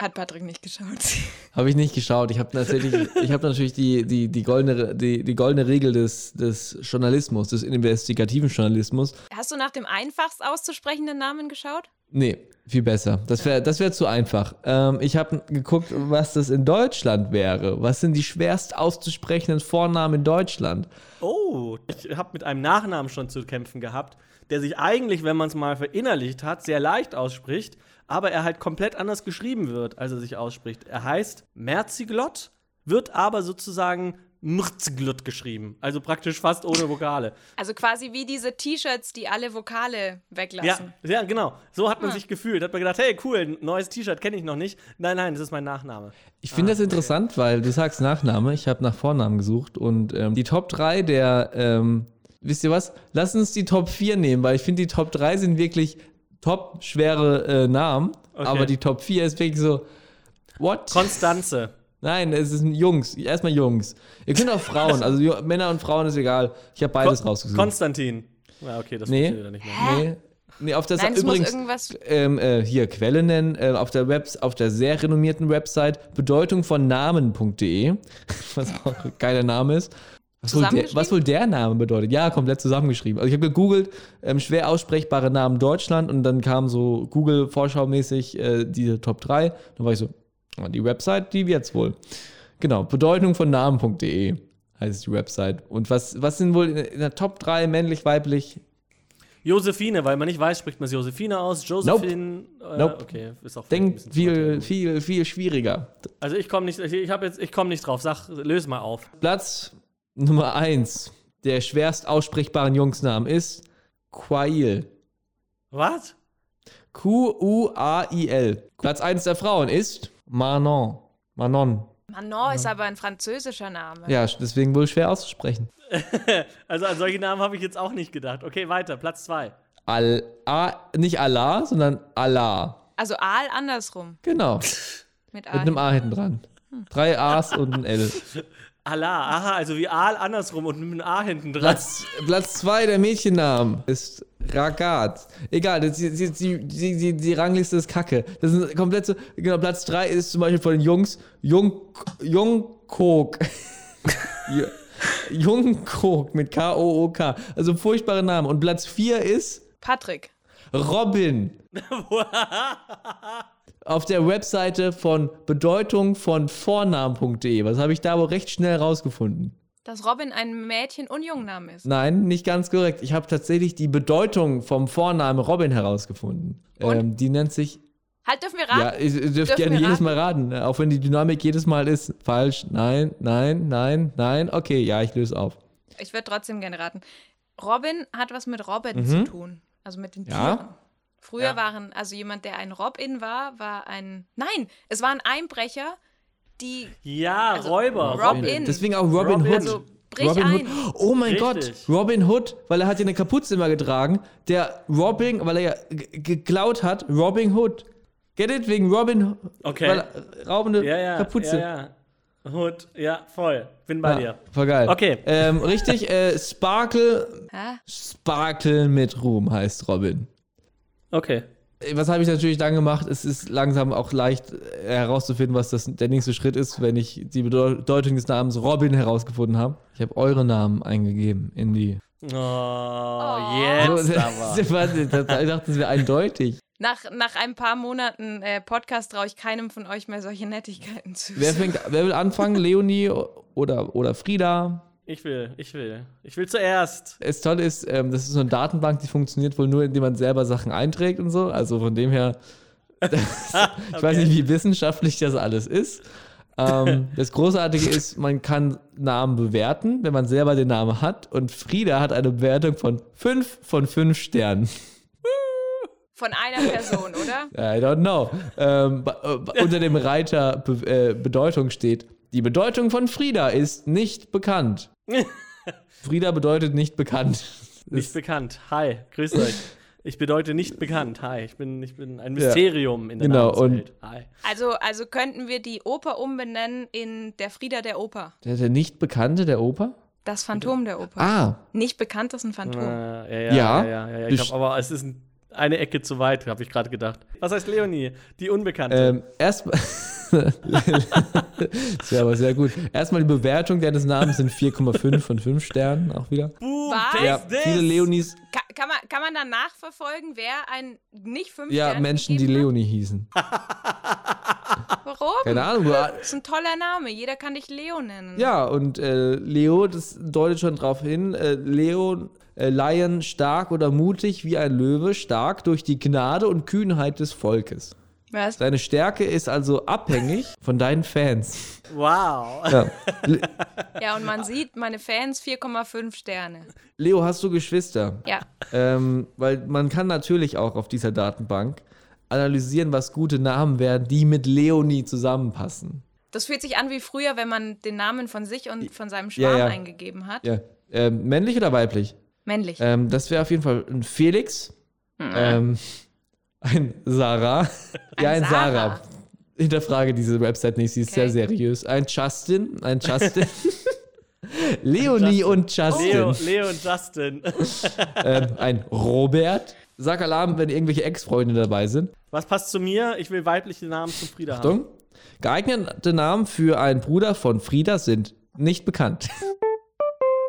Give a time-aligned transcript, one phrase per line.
[0.00, 0.86] Hat Patrick nicht geschaut.
[1.52, 2.30] Habe ich nicht geschaut.
[2.30, 6.32] Ich habe tatsächlich, ich habe natürlich die, die, die, goldene, die, die goldene Regel des,
[6.32, 9.14] des Journalismus, des investigativen Journalismus.
[9.34, 11.90] Hast du nach dem einfachst auszusprechenden Namen geschaut?
[12.12, 13.20] Nee, viel besser.
[13.26, 14.54] Das wäre das wär zu einfach.
[14.64, 17.82] Ähm, ich habe geguckt, was das in Deutschland wäre.
[17.82, 20.88] Was sind die schwerst auszusprechenden Vornamen in Deutschland?
[21.20, 24.16] Oh, ich habe mit einem Nachnamen schon zu kämpfen gehabt,
[24.48, 27.76] der sich eigentlich, wenn man es mal verinnerlicht hat, sehr leicht ausspricht,
[28.10, 30.84] aber er halt komplett anders geschrieben wird, als er sich ausspricht.
[30.84, 32.50] Er heißt Merziglott,
[32.84, 37.34] wird aber sozusagen Mrzglott geschrieben, also praktisch fast ohne Vokale.
[37.56, 40.94] Also quasi wie diese T-Shirts, die alle Vokale Ja, weglassen.
[41.02, 41.52] ja, genau.
[41.72, 42.14] So hat man Ah.
[42.14, 42.62] sich gefühlt.
[42.62, 44.78] Hat man gedacht, hey, cool, ein neues T-Shirt kenne ich noch nicht.
[44.96, 46.12] Nein, nein, das ist mein Nachname.
[46.40, 48.54] Ich finde das interessant, weil du sagst Nachname.
[48.54, 52.06] Ich habe nach Vornamen gesucht und ähm, die Top 3 der, ähm,
[52.40, 52.92] wisst ihr was?
[53.12, 55.98] Lass uns die Top 4 nehmen, weil ich finde, die Top 3 sind wirklich
[56.40, 58.46] top schwere äh, Namen, Okay.
[58.48, 59.84] aber die Top 4 ist wirklich so,
[60.58, 60.90] what?
[60.90, 61.70] Konstanze.
[62.00, 63.14] Nein, es sind Jungs.
[63.16, 63.94] Erstmal Jungs.
[64.24, 66.52] Ihr könnt auch Frauen, also Männer und Frauen ist egal.
[66.74, 67.58] Ich habe beides Kon- rausgesucht.
[67.58, 68.24] Konstantin.
[68.62, 69.28] Ja, okay, das Nee.
[69.32, 69.64] funktioniert ja nicht
[69.98, 70.04] mehr.
[70.04, 70.16] nee,
[70.60, 71.98] nee, auf der Nein, es übrigens muss irgendwas.
[72.06, 76.64] ähm, äh, hier Quelle nennen, äh, auf der Webs auf der sehr renommierten Website Bedeutung
[76.64, 77.94] von Namen.de,
[78.54, 79.94] was auch ein geiler Name ist.
[80.42, 82.12] Was wohl, der, was wohl der Name bedeutet?
[82.12, 83.20] Ja, komplett zusammengeschrieben.
[83.20, 83.90] Also ich habe gegoogelt,
[84.22, 89.50] ähm, schwer aussprechbare Namen Deutschland und dann kam so Google vorschaumäßig äh, diese Top 3.
[89.50, 90.08] Dann war ich so,
[90.56, 91.94] ah, die Website, die wird's wohl.
[92.58, 94.36] Genau, Bedeutung von Namen.de
[94.80, 95.62] heißt die Website.
[95.68, 98.60] Und was, was sind wohl in, der Top 3 männlich, weiblich?
[99.42, 101.68] Josephine, weil man nicht weiß, spricht man es Josephine aus.
[101.68, 102.44] Josephine.
[102.62, 102.98] Äh, Nope.
[103.02, 105.94] Okay, ist auch vielleicht ein Denk bisschen zu viel, viel, viel schwieriger.
[106.18, 108.00] Also ich komme nicht, ich, ich habe jetzt, ich komme nicht drauf.
[108.00, 109.10] Sag, löse mal auf.
[109.20, 109.72] Platz
[110.14, 111.12] Nummer 1
[111.44, 113.64] der schwerst aussprechbaren Jungsnamen ist
[114.12, 114.86] Quail.
[115.70, 116.14] Was?
[116.92, 118.70] Q-U-A-I-L.
[118.78, 120.98] Platz 1 der Frauen ist Manon.
[121.34, 121.86] Manon.
[122.08, 124.02] Manon ist aber ein französischer Name.
[124.08, 125.68] Ja, deswegen wohl schwer auszusprechen.
[126.68, 128.44] Also an solche Namen habe ich jetzt auch nicht gedacht.
[128.44, 128.96] Okay, weiter.
[128.96, 129.52] Platz zwei.
[129.86, 132.80] Al A, nicht Allah, sondern Allah.
[132.94, 134.16] Also Aal andersrum.
[134.22, 134.60] Genau.
[135.32, 135.52] Mit A.
[135.52, 136.40] Mit einem A hinten dran.
[136.90, 138.12] Drei A's und ein L.
[138.90, 139.20] Allah.
[139.36, 141.62] Aha, also wie Aal andersrum und mit einem A hinten dran.
[141.62, 145.28] Platz, Platz zwei der Mädchennamen ist Ragat.
[145.50, 146.30] Egal, das, die, die,
[146.66, 148.24] die, die, die Rangliste ist kacke.
[148.40, 149.14] Das ist komplett so.
[149.36, 151.80] Genau, Platz drei ist zum Beispiel von den Jungs Jung,
[152.22, 153.38] Jungkok.
[154.52, 154.68] Ju-
[155.30, 157.36] Jungkok mit K-O-O-K.
[157.56, 158.46] Also furchtbare Namen.
[158.48, 160.30] Und Platz vier ist Patrick.
[160.74, 161.50] Robin.
[163.84, 167.64] Auf der Webseite von Bedeutung von Vornamen.de.
[167.64, 169.54] Was habe ich da wohl recht schnell rausgefunden?
[169.84, 171.86] Dass Robin ein Mädchen- und Jungname ist.
[171.86, 173.02] Nein, nicht ganz korrekt.
[173.02, 176.62] Ich habe tatsächlich die Bedeutung vom Vornamen Robin herausgefunden.
[176.82, 176.96] Und?
[176.96, 177.80] Ähm, die nennt sich.
[178.26, 178.80] Halt, dürfen wir raten?
[178.80, 180.00] Ja, ich, ich dürft Dürfen gerne jedes?
[180.00, 180.48] Mal raten.
[180.48, 180.66] ne?
[180.66, 182.14] Auch wenn die Dynamik jedes Mal ist.
[182.22, 182.66] Falsch.
[182.70, 184.50] Nein, nein, nein, nein.
[184.52, 185.56] Okay, ja, ich löse auf.
[185.98, 187.00] Ich würde trotzdem gerne raten.
[187.62, 189.62] Robin hat was mit Robin zu tun.
[189.82, 190.28] Also mit den Mhm.
[190.30, 190.56] Ja.
[190.56, 190.68] Tieren.
[191.20, 191.56] Früher Ja.
[191.56, 194.26] waren, also jemand, der ein Robin war, war ein.
[194.36, 195.96] Nein, es waren Einbrecher,
[196.60, 196.88] die.
[197.02, 198.18] Ja, Also Räuber.
[198.20, 198.64] Robin.
[198.64, 199.46] Deswegen auch Robin Robin.
[199.46, 199.54] Hood.
[199.54, 200.66] Also Brich Robin ein.
[200.66, 200.94] Hood.
[200.96, 201.86] Oh mein Richtig.
[201.86, 204.20] Gott, Robin Hood, weil er hat ja eine Kapuze immer getragen.
[204.48, 207.84] Der Robin, weil er ja geklaut hat, Robin Hood.
[208.36, 208.66] Get it?
[208.66, 209.88] Wegen Robin Okay.
[209.88, 211.16] Weil er raubende Ja, ja.
[211.18, 211.58] Kapuze.
[211.58, 211.76] Ja,
[212.44, 212.50] ja.
[212.50, 213.68] Hood, ja, voll.
[213.86, 214.38] Bin bei Ja, dir.
[214.50, 214.88] voll geil.
[214.88, 215.18] Okay.
[215.26, 217.78] Ähm, richtig, äh, Sparkle, Hä?
[217.86, 220.26] Sparkle mit Ruhm heißt Robin.
[221.10, 221.42] Okay.
[221.94, 223.06] Was habe ich natürlich dann gemacht?
[223.08, 227.22] Es ist langsam auch leicht äh, herauszufinden, was das, der nächste Schritt ist, wenn ich
[227.24, 229.78] die Bedeutung des Namens Robin herausgefunden habe.
[229.94, 231.98] Ich habe eure Namen eingegeben in die.
[232.22, 234.58] Oh, So, jetzt aber.
[234.58, 236.58] ich dachte, es wäre eindeutig.
[236.78, 241.14] Nach, nach ein paar Monaten äh, Podcast traue ich keinem von euch mehr solche Nettigkeiten
[241.14, 241.34] zu.
[241.36, 242.54] Wer, fängt, wer will anfangen?
[242.56, 243.10] Leonie
[243.54, 244.89] oder, oder Frieda?
[245.10, 246.06] Ich will, ich will.
[246.22, 247.16] Ich will zuerst.
[247.18, 250.14] Das Tolle ist, ähm, das ist so eine Datenbank, die funktioniert wohl nur, indem man
[250.14, 251.48] selber Sachen einträgt und so.
[251.48, 252.36] Also von dem her,
[253.00, 253.10] das,
[253.96, 256.04] ich weiß nicht, wie wissenschaftlich das alles ist.
[256.56, 261.26] Ähm, das Großartige ist, man kann Namen bewerten, wenn man selber den Namen hat.
[261.32, 264.68] Und Frieda hat eine Bewertung von 5 von 5 Sternen.
[266.14, 267.48] Von einer Person, oder?
[267.56, 268.30] I don't know.
[268.56, 274.30] Ähm, äh, unter dem Reiter Be äh, Bedeutung steht, die Bedeutung von Frieda ist nicht
[274.30, 274.89] bekannt.
[276.02, 277.44] Frieda bedeutet nicht bekannt.
[277.86, 278.60] Nicht bekannt.
[278.70, 279.54] Hi, grüßt euch.
[280.02, 281.20] Ich bedeute nicht bekannt.
[281.20, 283.92] Hi, ich bin, ich bin ein Mysterium in der Genau, Namenswelt.
[284.00, 284.22] Hi.
[284.48, 288.32] Also, also könnten wir die Oper umbenennen in der Frieda der Oper.
[288.44, 289.94] Der, der nicht Bekannte der Oper?
[290.24, 291.20] Das Phantom der Oper.
[291.20, 292.82] Ah, Nicht bekannt ist ein Phantom.
[292.82, 293.54] Äh, ja, ja, Ja.
[293.54, 294.28] ja, ja, ja, ja.
[294.28, 297.20] Ich Best- glaub, aber es ist ein, eine Ecke zu weit, habe ich gerade gedacht.
[297.40, 298.12] Was heißt Leonie?
[298.38, 298.96] Die Unbekannte.
[298.96, 299.78] ähm, erstmal.
[300.68, 302.72] das wäre aber sehr gut.
[302.92, 306.48] Erstmal die Bewertung deines Namens sind 4,5 von 5 Sternen, auch wieder.
[306.48, 306.94] Boom,
[307.24, 311.90] Ja, viele Leonis, Ka kann, man, kann man dann nachverfolgen, wer ein nicht fünf ja,
[311.90, 313.28] Sterne Menschen, die Leonie hießen.
[313.34, 315.00] hat?
[315.04, 315.34] Warum?
[315.44, 317.10] Keine Ahnung, du, Das ist ein toller Name.
[317.10, 318.38] Jeder kann dich Leo nennen.
[318.38, 321.34] Ja, und äh, Leo, das deutet schon drauf hin.
[321.34, 326.66] Äh, Leo, äh, Lion, stark oder mutig wie ein Löwe, stark durch die Gnade und
[326.66, 327.96] Kühnheit des Volkes.
[328.32, 328.58] Was?
[328.58, 331.80] Deine Stärke ist also abhängig von deinen Fans.
[331.94, 332.70] Wow.
[332.70, 332.86] Ja.
[334.00, 336.60] Ja, und man sieht, meine Fans 4,5 Sterne.
[336.96, 338.22] Leo, hast du Geschwister?
[338.26, 338.40] Ja.
[338.72, 341.82] Ähm, weil man kann natürlich auch auf dieser Datenbank
[342.30, 346.02] analysieren, was gute Namen wären, die mit Leonie zusammenpassen.
[346.30, 349.26] Das fühlt sich an wie früher, wenn man den Namen von sich und von seinem
[349.30, 349.66] Ja, Schwarm ja.
[349.66, 350.46] eingegeben hat.
[350.46, 350.60] Ja.
[350.90, 352.14] Ähm, männlich oder weiblich?
[352.46, 352.78] Männlich.
[352.80, 354.72] Ähm, das wäre auf jeden Fall ein Felix.
[355.18, 355.76] Ähm,
[356.60, 357.68] ein Sarah.
[358.20, 358.72] ja, ein Ein Sarah.
[358.72, 359.00] Sarah.
[359.56, 361.28] Hinterfrage diese Website nicht, sie ist Okay.
[361.28, 361.84] sehr seriös.
[361.84, 363.46] Ein Justin, ein Justin.
[364.82, 366.06] Leonie und Justin.
[366.06, 367.42] Leo, Leo und Justin.
[368.24, 369.74] Ähm, ein Robert.
[369.96, 372.10] Sag Alarm, wenn irgendwelche Ex-Freunde dabei sind.
[372.30, 373.16] Was passt zu mir?
[373.18, 374.60] Ich will weibliche Namen zum Frieda haben.
[374.60, 374.84] Achtung.
[375.42, 379.28] Geeignete Namen für einen Bruder von Frieda sind nicht bekannt.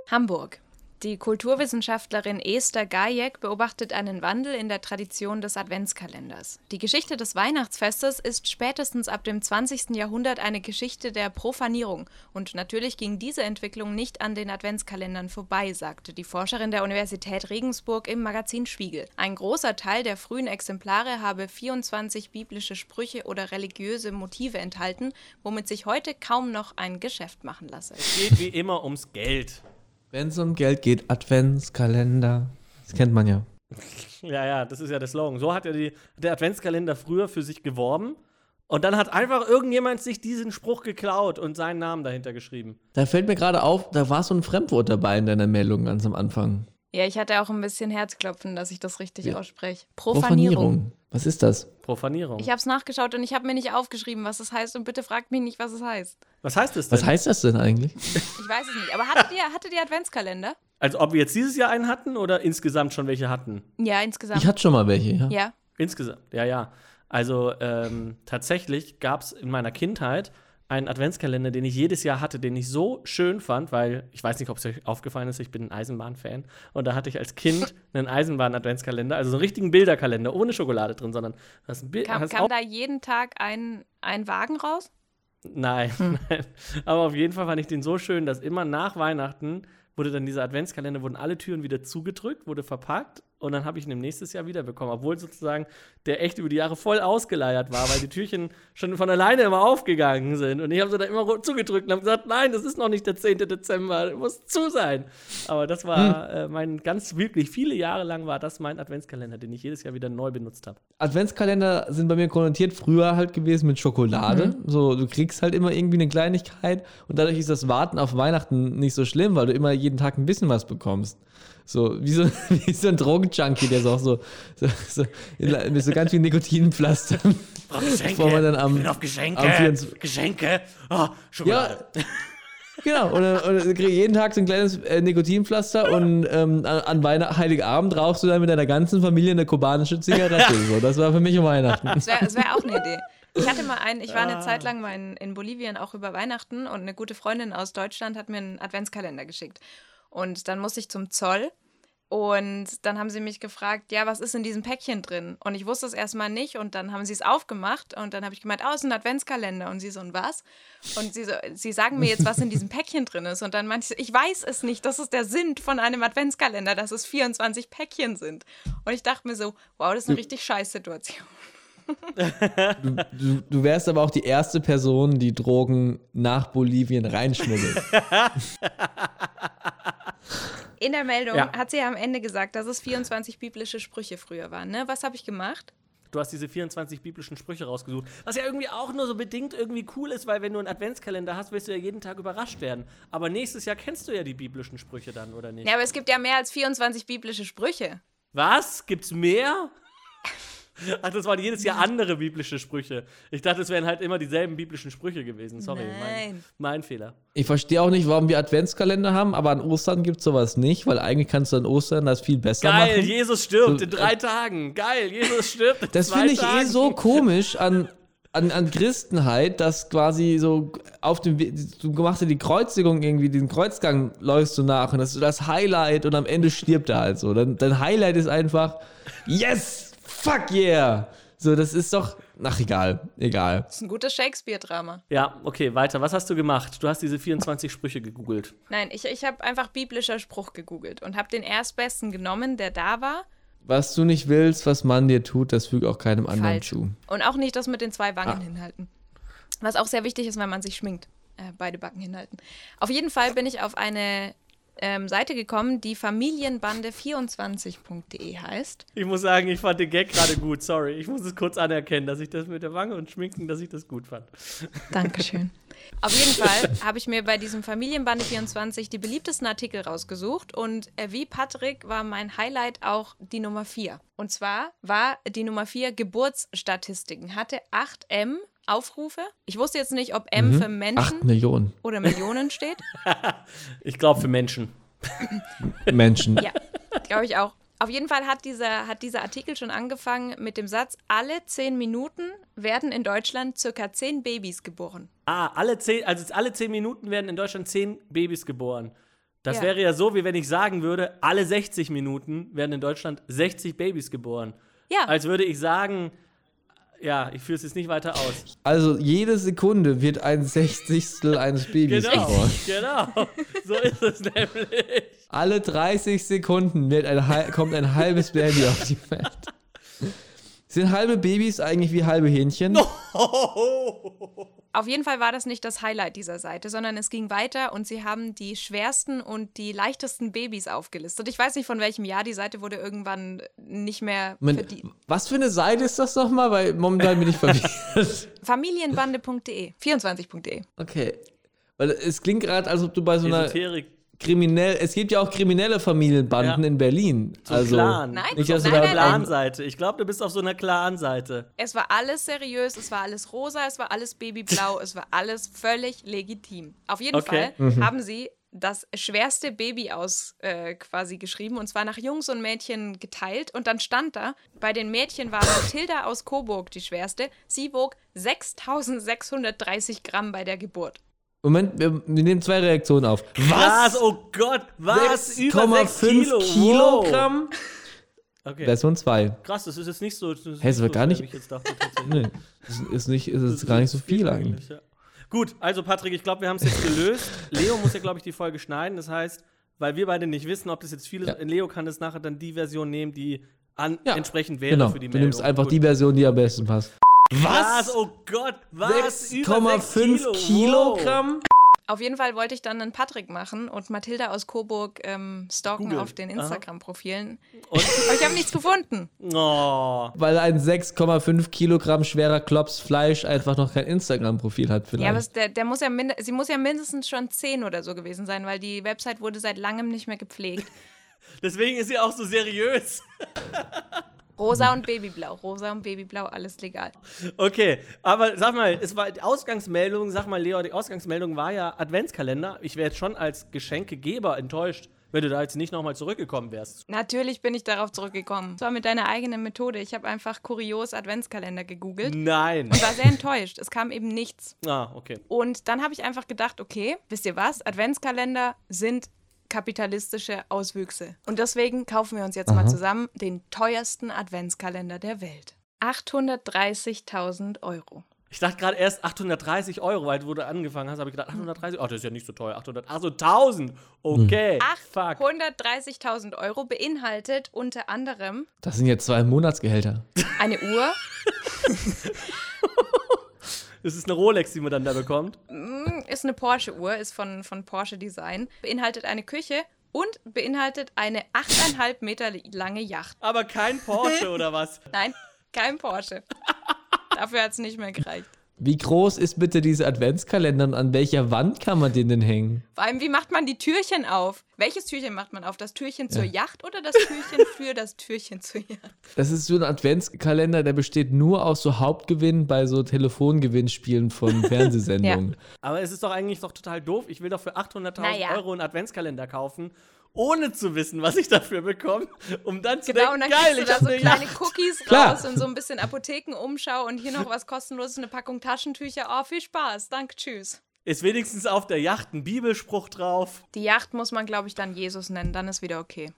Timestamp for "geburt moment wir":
370.57-372.01